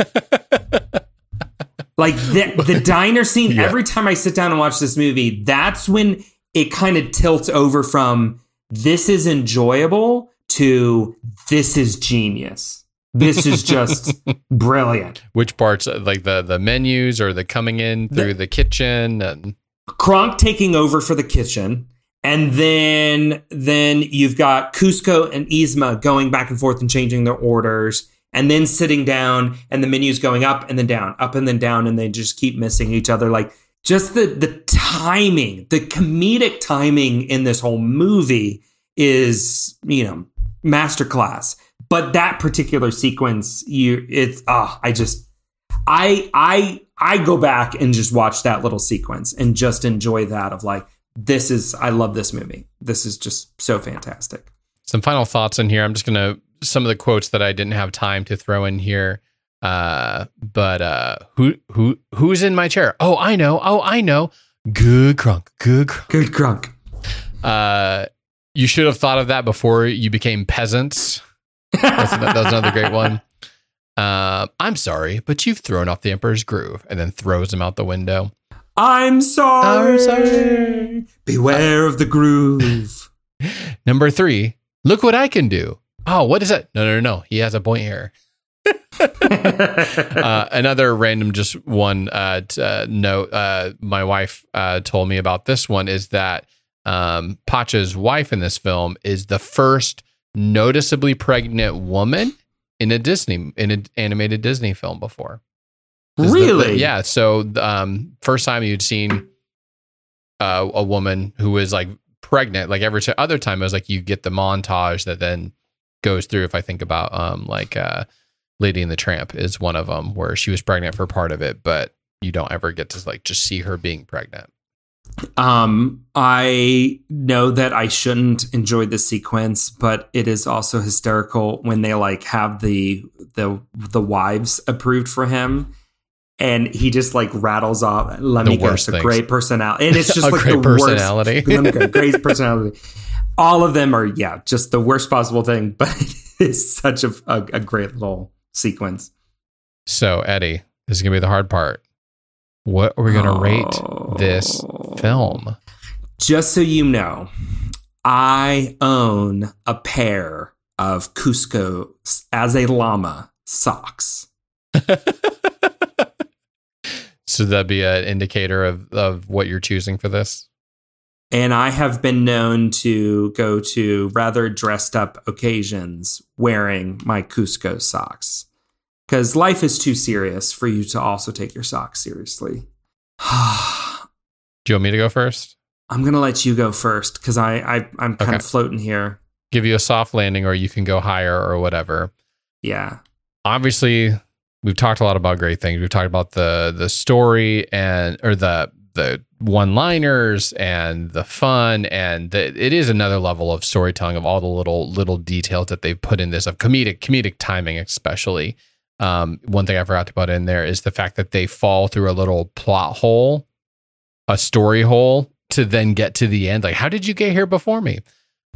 Like 1.98 2.16
the 2.16 2.62
the 2.66 2.82
diner 2.82 3.24
scene. 3.24 3.52
Yeah. 3.52 3.64
Every 3.64 3.84
time 3.84 4.08
I 4.08 4.16
sit 4.16 4.36
down 4.36 4.52
and 4.52 4.60
watch 4.60 4.80
this 4.80 4.98
movie, 4.98 5.44
that's 5.44 5.88
when 5.88 6.24
it 6.54 6.72
kind 6.72 6.98
of 6.98 7.12
tilts 7.12 7.48
over 7.48 7.84
from 7.84 8.42
this 8.70 9.08
is 9.08 9.26
enjoyable 9.28 10.30
to 10.56 11.16
this 11.50 11.78
is 11.78 11.98
genius. 11.98 12.86
This 13.14 13.46
is 13.46 13.64
just 13.64 14.22
brilliant. 14.52 15.24
Which 15.34 15.56
parts 15.58 15.88
uh, 15.88 16.00
like 16.02 16.24
the 16.24 16.42
the 16.42 16.60
menus 16.60 17.22
or 17.22 17.34
the 17.34 17.46
coming 17.46 17.80
in 17.80 18.10
through 18.10 18.34
the 18.36 18.48
kitchen 18.48 19.22
and 19.22 19.56
Kronk 19.88 20.38
taking 20.38 20.76
over 20.76 21.02
for 21.02 21.16
the 21.16 21.24
kitchen. 21.24 21.88
And 22.24 22.54
then 22.54 23.44
then 23.50 24.02
you've 24.02 24.38
got 24.38 24.74
Kuzco 24.74 25.34
and 25.34 25.48
Yzma 25.48 26.02
going 26.02 26.32
back 26.32 26.50
and 26.50 26.60
forth 26.60 26.82
and 26.82 26.90
changing 26.90 27.24
their 27.24 27.36
orders. 27.36 28.10
And 28.34 28.52
then 28.52 28.68
sitting 28.68 29.06
down 29.06 29.58
and 29.70 29.82
the 29.82 29.88
menus 29.88 30.20
going 30.20 30.44
up 30.44 30.70
and 30.70 30.78
then 30.78 30.88
down, 30.88 31.16
up 31.20 31.36
and 31.36 31.48
then 31.48 31.58
down, 31.58 31.88
and 31.88 31.98
they 31.98 32.10
just 32.10 32.38
keep 32.38 32.58
missing 32.58 32.92
each 32.92 33.10
other. 33.10 33.30
Like 33.30 33.54
just 33.84 34.14
the 34.14 34.26
the 34.26 34.60
timing, 34.68 35.68
the 35.70 35.80
comedic 35.80 36.60
timing 36.60 37.22
in 37.24 37.46
this 37.46 37.62
whole 37.62 37.78
movie 37.78 38.62
is, 38.98 39.78
you 39.86 40.04
know, 40.04 40.26
masterclass. 40.66 41.56
But 41.90 42.14
that 42.14 42.40
particular 42.40 42.92
sequence, 42.92 43.64
you 43.68 44.06
it's 44.10 44.42
ah, 44.48 44.80
I 44.84 44.92
just 44.92 45.30
I 45.88 46.30
I 46.34 46.82
I 46.98 47.24
go 47.24 47.38
back 47.38 47.80
and 47.80 47.94
just 47.94 48.14
watch 48.14 48.44
that 48.44 48.64
little 48.64 48.80
sequence 48.80 49.34
and 49.34 49.56
just 49.56 49.86
enjoy 49.86 50.26
that 50.26 50.52
of 50.52 50.64
like 50.64 50.88
this 51.16 51.52
is 51.52 51.76
I 51.76 51.90
love 51.90 52.16
this 52.16 52.34
movie. 52.34 52.68
This 52.82 53.06
is 53.06 53.18
just 53.18 53.62
so 53.62 53.80
fantastic. 53.80 54.52
some 54.84 55.02
final 55.02 55.26
thoughts 55.26 55.60
in 55.60 55.70
here. 55.70 55.84
I'm 55.84 55.94
just 55.94 56.06
gonna 56.06 56.38
some 56.64 56.84
of 56.84 56.88
the 56.88 56.96
quotes 56.96 57.30
that 57.30 57.42
I 57.42 57.54
didn't 57.54 57.74
have 57.74 57.92
time 57.92 58.26
to 58.26 58.36
throw 58.36 58.66
in 58.66 58.80
here. 58.80 59.22
Uh, 59.62 60.26
but 60.42 60.82
uh, 60.82 61.18
who 61.38 61.56
who 61.72 61.98
who's 62.16 62.44
in 62.44 62.56
my 62.56 62.68
chair? 62.68 62.96
Oh, 63.00 63.18
I 63.18 63.36
know. 63.36 63.60
Oh, 63.64 63.82
I 63.82 64.02
know. 64.02 64.32
Good 64.72 65.18
Kronk. 65.18 65.52
Good. 65.60 65.88
Kronk. 65.88 66.10
Good 66.10 66.34
Kronk. 66.34 66.72
Uh, 67.44 68.08
you 68.56 68.68
should 68.68 68.86
have 68.86 68.98
thought 68.98 69.20
of 69.20 69.28
that 69.28 69.46
before 69.46 69.86
you 69.86 70.10
became 70.10 70.46
peasants. 70.46 71.22
That's, 71.74 72.12
that 72.12 72.36
was 72.36 72.48
another 72.48 72.72
great 72.72 72.92
one. 72.92 73.22
Uh, 73.98 74.48
I'm 74.60 74.76
sorry, 74.76 75.20
but 75.20 75.46
you've 75.46 75.60
thrown 75.60 75.88
off 75.88 76.02
the 76.02 76.12
Emperor's 76.12 76.44
Groove, 76.44 76.86
and 76.90 77.00
then 77.00 77.12
throws 77.12 77.54
him 77.54 77.62
out 77.62 77.78
the 77.78 77.86
window. 77.86 78.34
I'm 78.76 79.22
sorry. 79.22 79.94
I'm 79.94 80.00
sorry. 80.00 81.06
Beware 81.24 81.88
of 81.88 81.98
the 81.98 82.06
groove. 82.06 83.10
Number 83.86 84.12
three, 84.12 84.58
look 84.84 85.02
what 85.02 85.16
I 85.16 85.30
can 85.30 85.48
do. 85.48 85.80
Oh, 86.06 86.26
what 86.26 86.44
is 86.44 86.50
that? 86.50 86.68
No, 86.76 86.84
no, 86.84 86.96
no, 86.96 87.00
no. 87.00 87.24
He 87.30 87.38
has 87.38 87.54
a 87.54 87.62
point 87.62 87.84
here. 87.84 88.12
uh, 89.00 90.48
another 90.52 90.96
random, 90.96 91.32
just 91.32 91.54
one 91.66 92.10
uh, 92.10 92.42
t- 92.42 92.62
uh, 92.62 92.86
note. 92.90 93.32
Uh, 93.32 93.74
my 93.80 94.04
wife 94.04 94.46
uh, 94.54 94.82
told 94.82 95.08
me 95.08 95.18
about 95.18 95.46
this 95.46 95.70
one 95.70 95.88
is 95.88 96.10
that 96.10 96.46
um, 96.86 97.38
Pacha's 97.48 97.96
wife 97.96 98.32
in 98.34 98.40
this 98.40 98.58
film 98.58 98.96
is 99.04 99.26
the 99.28 99.40
first 99.40 100.04
noticeably 100.36 101.14
pregnant 101.14 101.76
woman 101.78 102.34
in 102.80 102.92
a 102.92 103.00
Disney 103.00 103.54
in 103.58 103.72
an 103.72 103.86
animated 103.98 104.42
Disney 104.42 104.74
film 104.74 105.00
before. 105.00 105.42
Is 106.20 106.32
the- 106.32 106.38
Really? 106.40 106.76
yeah. 106.78 107.02
So 107.02 107.50
um, 107.58 108.16
first 108.22 108.46
time 108.46 108.64
you'd 108.64 108.82
seen 108.82 109.28
uh, 110.40 110.70
a 110.74 110.84
woman 110.84 111.34
who 111.38 111.52
was 111.52 111.72
like 111.74 111.88
pregnant. 112.22 112.70
Like 112.70 112.82
every 112.82 113.02
t- 113.02 113.14
other 113.18 113.38
time, 113.38 113.62
it 113.62 113.66
was 113.66 113.74
like 113.74 113.90
you 113.90 114.02
get 114.02 114.24
the 114.24 114.30
montage 114.30 115.06
that 115.06 115.20
then 115.20 115.54
goes 116.04 116.26
through. 116.26 116.44
If 116.44 116.56
I 116.56 116.62
think 116.62 116.82
about 116.82 117.14
um, 117.18 117.46
like 117.46 117.78
uh, 117.78 118.04
Lady 118.60 118.82
and 118.82 118.92
the 118.92 118.96
Tramp 118.96 119.34
is 119.36 119.60
one 119.60 119.76
of 119.76 119.88
them 119.88 120.14
where 120.14 120.36
she 120.36 120.52
was 120.52 120.62
pregnant 120.62 120.96
for 120.96 121.08
part 121.08 121.32
of 121.32 121.42
it, 121.42 121.64
but 121.64 121.96
you 122.22 122.32
don't 122.32 122.52
ever 122.52 122.72
get 122.72 122.90
to 122.90 123.08
like 123.08 123.24
just 123.24 123.44
see 123.44 123.60
her 123.60 123.78
being 123.78 124.06
pregnant. 124.06 124.50
Um, 125.38 126.06
I 126.14 127.00
know 127.10 127.52
that 127.52 127.74
I 127.74 127.88
shouldn't 127.88 128.54
enjoy 128.54 128.86
this 128.86 129.08
sequence, 129.08 129.70
but 129.70 130.10
it 130.14 130.28
is 130.28 130.48
also 130.48 130.82
hysterical 130.82 131.62
when 131.64 131.82
they 131.82 131.94
like 131.94 132.24
have 132.26 132.60
the 132.62 133.04
the 133.36 133.62
the 133.74 134.02
wives 134.02 134.60
approved 134.68 135.08
for 135.08 135.26
him. 135.26 135.74
And 136.38 136.68
he 136.68 136.92
just 136.92 137.16
like 137.16 137.30
rattles 137.34 137.82
off. 137.82 138.20
Let 138.20 138.44
The 138.44 138.50
me 138.52 138.58
guess, 138.58 138.90
a 138.90 139.00
great 139.00 139.30
personality, 139.30 139.88
and 139.88 139.96
it's 139.96 140.14
just 140.14 140.28
A 140.28 140.32
like 140.32 140.42
great 140.42 140.56
the 140.58 140.62
personality. 140.62 141.36
Worst, 141.36 141.48
Let 141.48 141.64
me 141.64 141.72
guess, 141.72 141.92
great 141.92 142.22
personality. 142.22 142.78
All 143.38 143.64
of 143.64 143.74
them 143.74 143.94
are, 143.94 144.06
yeah, 144.06 144.42
just 144.46 144.72
the 144.72 144.82
worst 144.82 145.10
possible 145.10 145.44
thing, 145.44 145.72
but 145.72 145.88
it's 146.42 146.76
such 146.76 147.06
a, 147.06 147.14
a, 147.28 147.42
a 147.54 147.60
great 147.62 147.94
little 147.94 148.34
sequence. 148.54 149.12
So 149.86 150.22
Eddie, 150.22 150.62
this 150.88 150.98
is 150.98 151.04
gonna 151.04 151.16
be 151.16 151.20
the 151.20 151.28
hard 151.28 151.50
part. 151.50 151.85
What 152.66 152.94
are 152.98 153.04
we 153.04 153.14
gonna 153.14 153.40
rate 153.40 153.64
oh. 153.82 154.16
this 154.18 154.62
film? 154.98 155.56
Just 156.20 156.54
so 156.54 156.62
you 156.62 156.84
know, 156.84 157.30
I 158.04 158.76
own 158.82 159.54
a 159.66 159.76
pair 159.76 160.54
of 160.78 161.14
Kuzco 161.14 161.90
as 162.34 162.56
a 162.56 162.66
llama 162.66 163.32
socks. 163.46 164.28
So 167.28 167.44
that'd 167.44 167.68
be 167.68 167.84
an 167.84 168.06
indicator 168.06 168.64
of 168.64 168.92
of 168.94 169.30
what 169.30 169.48
you're 169.48 169.60
choosing 169.60 169.98
for 169.98 170.10
this. 170.10 170.48
and 171.32 171.54
I 171.54 171.70
have 171.70 172.02
been 172.02 172.24
known 172.24 172.70
to 172.82 173.32
go 173.32 173.60
to 173.60 174.10
rather 174.14 174.48
dressed 174.48 174.96
up 174.96 175.22
occasions 175.28 176.22
wearing 176.38 177.02
my 177.04 177.22
Kuzco 177.24 177.82
socks 177.82 178.46
because 179.08 179.36
life 179.36 179.64
is 179.64 179.78
too 179.80 179.96
serious 179.96 180.52
for 180.52 180.68
you 180.68 180.84
to 180.86 181.00
also 181.00 181.32
take 181.32 181.54
your 181.54 181.64
socks 181.64 182.04
seriously. 182.04 182.64
Do 184.66 184.74
you 184.74 184.76
want 184.76 184.84
me 184.84 184.92
to 184.92 184.98
go 184.98 185.10
first? 185.10 185.58
I'm 185.90 186.04
gonna 186.04 186.20
let 186.20 186.46
you 186.46 186.56
go 186.56 186.72
first 186.72 187.20
because 187.22 187.38
I, 187.38 187.58
I 187.60 187.76
I'm 188.00 188.18
kind 188.18 188.22
Okay. 188.30 188.36
of 188.38 188.44
floating 188.46 188.80
here. 188.80 189.20
Give 189.52 189.66
you 189.66 189.76
a 189.76 189.80
soft 189.80 190.14
landing, 190.16 190.46
or 190.46 190.54
you 190.56 190.68
can 190.68 190.84
go 190.84 191.00
higher, 191.00 191.40
or 191.40 191.60
whatever. 191.60 192.12
Yeah. 192.64 193.00
obviously 193.46 194.12
we've 194.64 194.76
talked 194.76 195.00
a 195.00 195.04
lot 195.04 195.16
about 195.16 195.38
great 195.38 195.62
things. 195.62 195.80
We've 195.80 195.90
talked 195.90 196.08
about 196.08 196.32
the 196.32 196.74
the 196.76 196.90
story 196.90 197.72
and 197.72 198.18
or 198.24 198.36
the 198.36 198.72
the 198.96 199.24
one 199.40 199.76
liners 199.76 200.52
and 200.54 201.12
the 201.12 201.24
fun 201.26 201.86
and 201.88 202.32
the, 202.32 202.48
it 202.60 202.74
is 202.74 202.90
another 202.90 203.20
level 203.20 203.52
of 203.52 203.64
storytelling 203.64 204.16
of 204.16 204.26
all 204.26 204.42
the 204.42 204.48
little 204.48 204.90
little 204.90 205.18
details 205.18 205.68
that 205.68 205.84
they've 205.84 206.02
put 206.02 206.20
in 206.20 206.32
this 206.32 206.48
of 206.48 206.58
comedic 206.58 207.00
comedic 207.00 207.36
timing 207.38 207.78
especially. 207.78 208.56
Um, 209.00 209.40
one 209.46 209.66
thing 209.66 209.78
I 209.78 209.84
forgot 209.84 210.08
to 210.08 210.14
put 210.14 210.30
in 210.30 210.46
there 210.46 210.66
is 210.66 210.82
the 210.82 210.92
fact 210.92 211.16
that 211.18 211.32
they 211.32 211.48
fall 211.48 211.88
through 211.88 212.10
a 212.10 212.14
little 212.14 212.46
plot 212.56 212.98
hole, 212.98 213.46
a 214.28 214.38
story 214.38 214.82
hole 214.84 215.32
to 215.52 215.66
then 215.66 215.94
get 215.94 216.16
to 216.16 216.28
the 216.28 216.50
end. 216.50 216.64
Like, 216.64 216.76
how 216.76 216.90
did 216.90 217.06
you 217.06 217.14
get 217.14 217.32
here 217.34 217.46
before 217.46 217.82
me? 217.82 218.00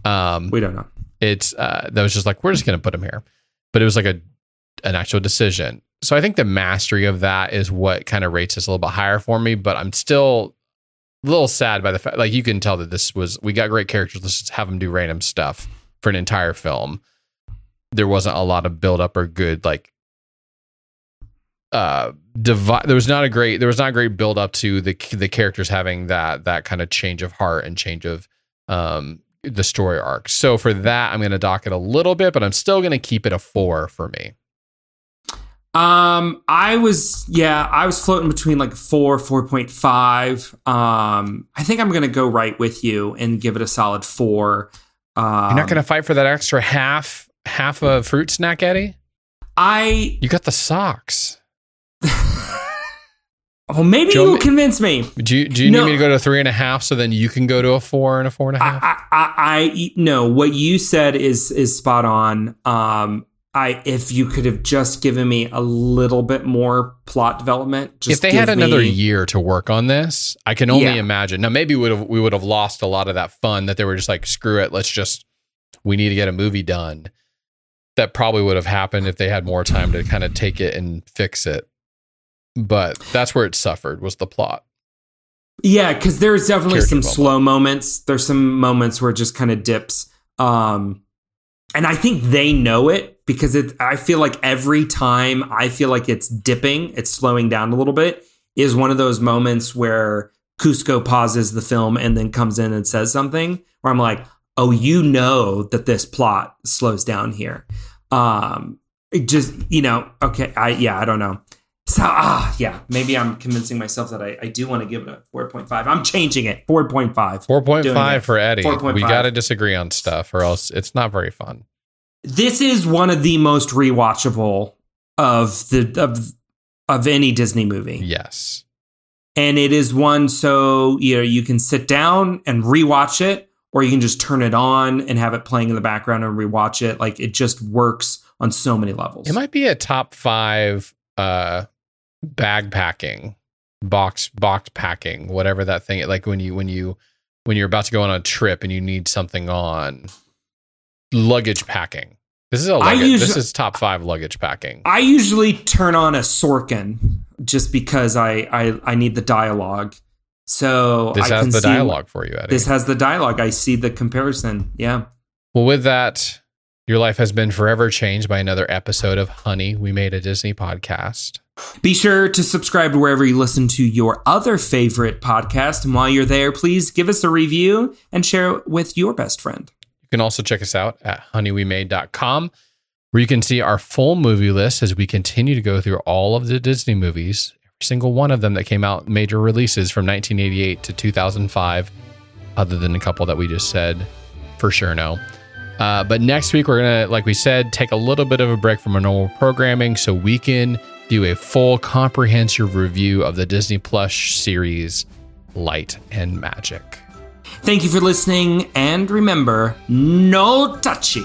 Um, 0.05 0.49
We 0.49 0.59
don't 0.61 0.75
know. 0.75 0.85
it's 1.19 1.53
uh 1.55 1.89
that 1.91 2.01
was 2.01 2.13
just 2.13 2.25
like 2.25 2.41
we're 2.43 2.53
just 2.53 2.65
gonna 2.65 2.79
put 2.79 2.95
him 2.95 3.01
here 3.01 3.21
but 3.73 3.81
it 3.81 3.85
was 3.85 3.97
like 3.97 4.05
a 4.05 4.21
an 4.85 4.95
actual 4.95 5.19
decision 5.19 5.81
so 6.01 6.15
i 6.15 6.21
think 6.21 6.37
the 6.37 6.45
mastery 6.45 7.03
of 7.03 7.19
that 7.19 7.51
is 7.51 7.69
what 7.69 8.05
kind 8.05 8.23
of 8.23 8.31
rates 8.31 8.55
this 8.55 8.67
a 8.67 8.71
little 8.71 8.79
bit 8.79 8.91
higher 8.91 9.19
for 9.19 9.37
me 9.37 9.53
but 9.55 9.75
i'm 9.75 9.91
still 9.91 10.55
a 11.25 11.29
little 11.29 11.49
sad 11.49 11.83
by 11.83 11.91
the 11.91 11.99
fact 11.99 12.17
like 12.17 12.31
you 12.31 12.41
can 12.41 12.61
tell 12.61 12.77
that 12.77 12.89
this 12.89 13.13
was 13.13 13.37
we 13.41 13.51
got 13.51 13.69
great 13.69 13.89
characters 13.89 14.21
let's 14.21 14.39
just 14.39 14.51
have 14.51 14.69
them 14.69 14.79
do 14.79 14.89
random 14.89 15.19
stuff 15.19 15.67
for 16.01 16.09
an 16.09 16.15
entire 16.15 16.53
film 16.53 17.01
there 17.91 18.07
wasn't 18.07 18.33
a 18.33 18.41
lot 18.41 18.65
of 18.65 18.79
build 18.79 19.01
up 19.01 19.17
or 19.17 19.27
good 19.27 19.65
like 19.65 19.91
uh 21.71 22.11
divi- 22.41 22.81
there 22.85 22.95
was 22.95 23.07
not 23.07 23.23
a 23.23 23.29
great 23.29 23.59
there 23.59 23.67
was 23.67 23.77
not 23.77 23.89
a 23.89 23.91
great 23.91 24.17
build 24.17 24.37
up 24.37 24.51
to 24.53 24.81
the 24.81 24.97
the 25.11 25.27
characters 25.27 25.69
having 25.69 26.07
that 26.07 26.43
that 26.45 26.65
kind 26.65 26.81
of 26.81 26.89
change 26.89 27.21
of 27.21 27.31
heart 27.33 27.65
and 27.65 27.77
change 27.77 28.05
of 28.05 28.27
um 28.67 29.19
the 29.43 29.63
story 29.63 29.99
arc. 29.99 30.27
So 30.29 30.57
for 30.57 30.73
that, 30.73 31.13
I'm 31.13 31.19
going 31.19 31.31
to 31.31 31.39
dock 31.39 31.65
it 31.65 31.71
a 31.71 31.77
little 31.77 32.15
bit, 32.15 32.33
but 32.33 32.43
I'm 32.43 32.51
still 32.51 32.81
going 32.81 32.91
to 32.91 32.99
keep 32.99 33.25
it 33.25 33.31
a 33.31 33.39
four 33.39 33.87
for 33.87 34.09
me. 34.09 34.33
Um, 35.73 36.41
I 36.47 36.77
was 36.77 37.25
yeah, 37.29 37.67
I 37.71 37.85
was 37.85 38.03
floating 38.03 38.27
between 38.27 38.57
like 38.57 38.73
four, 38.73 39.19
four 39.19 39.47
point 39.47 39.69
five. 39.69 40.55
Um, 40.65 41.47
I 41.55 41.63
think 41.63 41.79
I'm 41.79 41.91
gonna 41.91 42.07
go 42.07 42.27
right 42.27 42.57
with 42.57 42.83
you 42.83 43.13
and 43.15 43.39
give 43.39 43.55
it 43.55 43.61
a 43.61 43.67
solid 43.67 44.03
four. 44.03 44.71
Um, 45.15 45.25
You're 45.25 45.57
not 45.57 45.67
going 45.67 45.75
to 45.75 45.83
fight 45.83 46.05
for 46.05 46.15
that 46.15 46.25
extra 46.25 46.59
half 46.59 47.29
half 47.45 47.83
a 47.83 48.01
fruit 48.01 48.31
snack, 48.31 48.63
Eddie. 48.63 48.95
I 49.57 50.17
You 50.21 50.27
got 50.29 50.43
the 50.43 50.51
socks. 50.51 51.39
Well, 53.69 53.83
maybe 53.83 54.13
you 54.13 54.23
will 54.23 54.37
convince 54.37 54.81
me. 54.81 55.09
Do 55.17 55.37
you, 55.37 55.47
do 55.49 55.63
you 55.63 55.71
No. 55.71 55.81
need 55.85 55.91
me 55.91 55.97
to 55.97 55.97
go 55.99 56.09
to 56.09 56.15
a 56.15 56.19
three 56.19 56.39
and 56.39 56.47
a 56.47 56.51
half 56.51 56.83
so 56.83 56.95
then 56.95 57.11
you 57.11 57.29
can 57.29 57.47
go 57.47 57.61
to 57.61 57.71
a 57.73 57.79
four 57.79 58.19
and 58.19 58.27
a 58.27 58.31
four 58.31 58.49
and 58.49 58.57
a 58.57 58.63
half? 58.63 58.83
I, 58.83 58.95
I, 59.11 59.33
I, 59.71 59.91
no, 59.95 60.27
what 60.27 60.53
you 60.53 60.77
said 60.79 61.15
is 61.15 61.51
is 61.51 61.77
spot 61.77 62.05
on. 62.05 62.55
Um, 62.65 63.25
I 63.53 63.81
if 63.85 64.11
you 64.11 64.27
could 64.27 64.45
have 64.45 64.61
just 64.61 65.01
given 65.01 65.27
me 65.27 65.49
a 65.51 65.59
little 65.59 66.21
bit 66.21 66.45
more 66.45 66.95
plot 67.05 67.39
development, 67.39 67.99
just 67.99 68.17
if 68.17 68.21
they 68.31 68.35
had 68.37 68.47
another 68.49 68.77
me- 68.77 68.89
year 68.89 69.25
to 69.27 69.39
work 69.39 69.69
on 69.71 69.87
this, 69.87 70.37
I 70.45 70.53
can 70.53 70.69
only 70.69 70.85
Yeah. 70.85 70.93
imagine. 70.95 71.41
Now, 71.41 71.49
maybe 71.49 71.75
we 71.75 71.81
would 71.81 71.91
have 71.91 72.07
we 72.07 72.19
would 72.19 72.33
have 72.33 72.43
lost 72.43 72.81
a 72.83 72.87
lot 72.87 73.07
of 73.07 73.15
that 73.15 73.31
fun 73.41 73.65
that 73.65 73.77
they 73.77 73.85
were 73.85 73.95
just 73.95 74.07
like, 74.09 74.25
screw 74.27 74.61
it, 74.61 74.71
let's 74.71 74.89
just 74.89 75.25
we 75.83 75.95
need 75.97 76.09
to 76.09 76.15
get 76.15 76.27
a 76.27 76.31
movie 76.31 76.61
done. 76.63 77.07
That 77.95 78.13
probably 78.13 78.43
would 78.43 78.55
have 78.55 78.65
happened 78.67 79.07
if 79.07 79.17
they 79.17 79.29
had 79.29 79.45
more 79.45 79.63
time 79.63 79.91
to 79.93 80.03
kind 80.03 80.23
of 80.23 80.33
take 80.33 80.61
it 80.61 80.73
and 80.75 81.01
fix 81.15 81.45
it. 81.47 81.67
But 82.67 82.99
that's 83.11 83.33
where 83.33 83.45
it 83.45 83.55
suffered 83.55 84.01
was 84.01 84.17
the 84.17 84.27
plot. 84.27 84.65
Yeah, 85.63 85.93
because 85.93 86.19
there's 86.19 86.47
definitely 86.47 86.79
Character 86.79 87.01
some 87.01 87.03
slow 87.03 87.39
moments. 87.39 87.99
There's 87.99 88.25
some 88.25 88.59
moments 88.59 89.01
where 89.01 89.11
it 89.11 89.15
just 89.15 89.35
kind 89.35 89.51
of 89.51 89.63
dips. 89.63 90.09
Um, 90.37 91.03
and 91.75 91.85
I 91.85 91.95
think 91.95 92.23
they 92.23 92.53
know 92.53 92.89
it 92.89 93.25
because 93.25 93.55
it. 93.55 93.73
I 93.79 93.95
feel 93.95 94.19
like 94.19 94.35
every 94.43 94.85
time 94.85 95.43
I 95.51 95.69
feel 95.69 95.89
like 95.89 96.09
it's 96.09 96.27
dipping, 96.27 96.93
it's 96.95 97.11
slowing 97.11 97.49
down 97.49 97.73
a 97.73 97.75
little 97.75 97.93
bit. 97.93 98.25
Is 98.55 98.75
one 98.75 98.91
of 98.91 98.97
those 98.97 99.19
moments 99.19 99.75
where 99.75 100.31
Kuzco 100.59 101.03
pauses 101.03 101.53
the 101.53 101.61
film 101.61 101.97
and 101.97 102.17
then 102.17 102.31
comes 102.31 102.59
in 102.59 102.73
and 102.73 102.87
says 102.87 103.11
something. 103.11 103.61
Where 103.81 103.91
I'm 103.91 103.99
like, 103.99 104.25
oh, 104.57 104.71
you 104.71 105.03
know 105.03 105.63
that 105.63 105.85
this 105.85 106.05
plot 106.05 106.55
slows 106.65 107.05
down 107.05 107.31
here. 107.31 107.65
Um, 108.11 108.79
it 109.11 109.27
just 109.27 109.53
you 109.69 109.81
know, 109.81 110.09
okay, 110.21 110.53
I 110.55 110.69
yeah, 110.69 110.99
I 110.99 111.05
don't 111.05 111.19
know. 111.19 111.41
So 111.89 112.03
ah, 112.05 112.55
yeah, 112.59 112.81
maybe 112.87 113.17
I'm 113.17 113.35
convincing 113.37 113.79
myself 113.79 114.11
that 114.11 114.21
I, 114.21 114.37
I 114.43 114.47
do 114.47 114.67
want 114.67 114.83
to 114.83 114.87
give 114.87 115.07
it 115.07 115.09
a 115.09 115.23
4.5. 115.35 115.87
I'm 115.87 116.03
changing 116.03 116.45
it. 116.45 116.67
4.5. 116.67 117.13
4.5 117.15 118.21
for 118.21 118.37
Eddie. 118.37 118.61
4.5. 118.61 118.93
We 118.93 119.01
got 119.01 119.23
to 119.23 119.31
disagree 119.31 119.73
on 119.73 119.89
stuff 119.89 120.31
or 120.31 120.43
else 120.43 120.69
it's 120.69 120.93
not 120.93 121.11
very 121.11 121.31
fun. 121.31 121.65
This 122.23 122.61
is 122.61 122.85
one 122.85 123.09
of 123.09 123.23
the 123.23 123.39
most 123.39 123.69
rewatchable 123.69 124.75
of 125.17 125.67
the 125.69 125.91
of 125.99 126.31
of 126.87 127.07
any 127.07 127.31
Disney 127.31 127.65
movie. 127.65 127.97
Yes. 127.97 128.65
And 129.35 129.57
it 129.57 129.71
is 129.71 129.91
one 129.91 130.29
so 130.29 130.99
you 130.99 131.15
know 131.15 131.21
you 131.23 131.41
can 131.41 131.57
sit 131.57 131.87
down 131.87 132.43
and 132.45 132.63
rewatch 132.63 133.19
it 133.19 133.49
or 133.71 133.81
you 133.81 133.89
can 133.89 134.01
just 134.01 134.21
turn 134.21 134.43
it 134.43 134.53
on 134.53 135.01
and 135.01 135.17
have 135.17 135.33
it 135.33 135.43
playing 135.43 135.69
in 135.69 135.75
the 135.75 135.81
background 135.81 136.23
and 136.23 136.37
rewatch 136.37 136.83
it. 136.83 136.99
Like 136.99 137.19
it 137.19 137.33
just 137.33 137.63
works 137.63 138.23
on 138.39 138.51
so 138.51 138.77
many 138.77 138.93
levels. 138.93 139.27
It 139.27 139.33
might 139.33 139.49
be 139.49 139.65
a 139.65 139.73
top 139.73 140.13
five 140.13 140.93
uh 141.17 141.65
bag 142.23 142.71
packing, 142.71 143.35
box 143.81 144.29
box 144.29 144.69
packing, 144.73 145.27
whatever 145.27 145.63
that 145.65 145.83
thing 145.83 146.05
like 146.07 146.25
when 146.25 146.39
you 146.39 146.55
when 146.55 146.67
you 146.67 146.97
when 147.45 147.57
you're 147.57 147.67
about 147.67 147.85
to 147.85 147.91
go 147.91 148.01
on 148.03 148.11
a 148.11 148.19
trip 148.19 148.63
and 148.63 148.71
you 148.71 148.81
need 148.81 149.07
something 149.07 149.49
on 149.49 150.05
luggage 151.13 151.65
packing. 151.65 152.17
This 152.51 152.61
is 152.61 152.67
a 152.67 152.77
luggage, 152.77 153.01
usu- 153.07 153.25
this 153.27 153.37
is 153.37 153.53
top 153.53 153.77
five 153.77 154.03
luggage 154.03 154.39
packing. 154.39 154.81
I 154.85 154.99
usually 154.99 155.53
turn 155.53 155.93
on 155.95 156.15
a 156.15 156.19
Sorkin 156.19 156.97
just 157.43 157.71
because 157.71 158.15
I 158.15 158.47
I, 158.51 158.79
I 158.83 158.95
need 158.95 159.15
the 159.15 159.21
dialogue. 159.21 159.95
So 160.45 161.11
This 161.13 161.29
I 161.29 161.35
has 161.37 161.53
the 161.53 161.61
see- 161.61 161.67
dialogue 161.67 162.07
for 162.09 162.25
you, 162.25 162.33
Eddie. 162.35 162.47
This 162.49 162.65
has 162.65 162.85
the 162.85 162.95
dialogue. 162.95 163.39
I 163.39 163.51
see 163.51 163.75
the 163.75 163.91
comparison. 163.91 164.71
Yeah. 164.77 165.05
well, 165.53 165.65
with 165.65 165.83
that, 165.83 166.41
your 166.89 166.97
life 166.97 167.17
has 167.17 167.31
been 167.31 167.51
forever 167.51 167.91
changed 167.91 168.27
by 168.27 168.39
another 168.39 168.65
episode 168.67 169.19
of 169.19 169.29
Honey, 169.29 169.75
We 169.75 169.91
Made 169.91 170.15
a 170.15 170.19
Disney 170.19 170.55
podcast. 170.55 171.37
Be 171.83 171.93
sure 171.93 172.27
to 172.29 172.41
subscribe 172.41 172.93
to 172.93 172.97
wherever 172.97 173.23
you 173.23 173.37
listen 173.37 173.67
to 173.67 173.83
your 173.83 174.23
other 174.25 174.57
favorite 174.57 175.21
podcast. 175.21 175.85
And 175.85 175.93
while 175.93 176.09
you're 176.09 176.25
there, 176.25 176.51
please 176.51 176.89
give 176.89 177.07
us 177.07 177.23
a 177.23 177.29
review 177.29 177.95
and 178.11 178.25
share 178.25 178.53
it 178.53 178.67
with 178.67 178.97
your 178.97 179.13
best 179.13 179.39
friend. 179.39 179.71
You 180.01 180.07
can 180.09 180.19
also 180.19 180.41
check 180.41 180.63
us 180.63 180.73
out 180.73 180.97
at 181.03 181.21
honeywemade.com, 181.31 182.49
where 183.11 183.21
you 183.21 183.27
can 183.27 183.43
see 183.43 183.61
our 183.61 183.77
full 183.77 184.15
movie 184.15 184.49
list 184.49 184.81
as 184.81 184.95
we 184.95 185.05
continue 185.05 185.53
to 185.53 185.61
go 185.61 185.81
through 185.81 185.99
all 186.07 186.35
of 186.35 186.47
the 186.47 186.59
Disney 186.59 186.95
movies, 186.95 187.53
every 187.65 187.85
single 187.85 188.13
one 188.13 188.31
of 188.31 188.41
them 188.41 188.55
that 188.55 188.63
came 188.63 188.83
out 188.83 189.07
major 189.07 189.39
releases 189.39 189.91
from 189.91 190.07
1988 190.07 190.81
to 190.81 190.93
2005, 190.93 191.91
other 192.57 192.79
than 192.79 192.95
a 192.95 192.99
couple 192.99 193.27
that 193.27 193.37
we 193.37 193.47
just 193.47 193.69
said 193.69 194.07
for 194.57 194.71
sure 194.71 194.95
no. 194.95 195.19
Uh, 195.79 196.03
but 196.03 196.21
next 196.21 196.53
week, 196.53 196.67
we're 196.67 196.79
going 196.81 197.05
to, 197.05 197.11
like 197.11 197.25
we 197.25 197.33
said, 197.33 197.71
take 197.71 197.91
a 197.91 197.95
little 197.95 198.25
bit 198.25 198.41
of 198.41 198.49
a 198.49 198.57
break 198.57 198.79
from 198.79 198.95
our 198.95 199.01
normal 199.01 199.29
programming 199.37 199.95
so 199.95 200.13
we 200.13 200.37
can 200.37 200.77
do 201.07 201.23
a 201.25 201.35
full 201.35 201.77
comprehensive 201.79 202.75
review 202.75 203.23
of 203.23 203.35
the 203.35 203.45
Disney 203.45 203.77
Plus 203.77 204.13
series 204.13 205.05
Light 205.55 205.97
and 206.11 206.39
Magic. 206.39 206.99
Thank 207.61 207.83
you 207.83 207.89
for 207.89 207.99
listening. 207.99 208.69
And 208.75 209.09
remember, 209.09 209.75
no 209.87 210.77
touchy. 210.77 211.23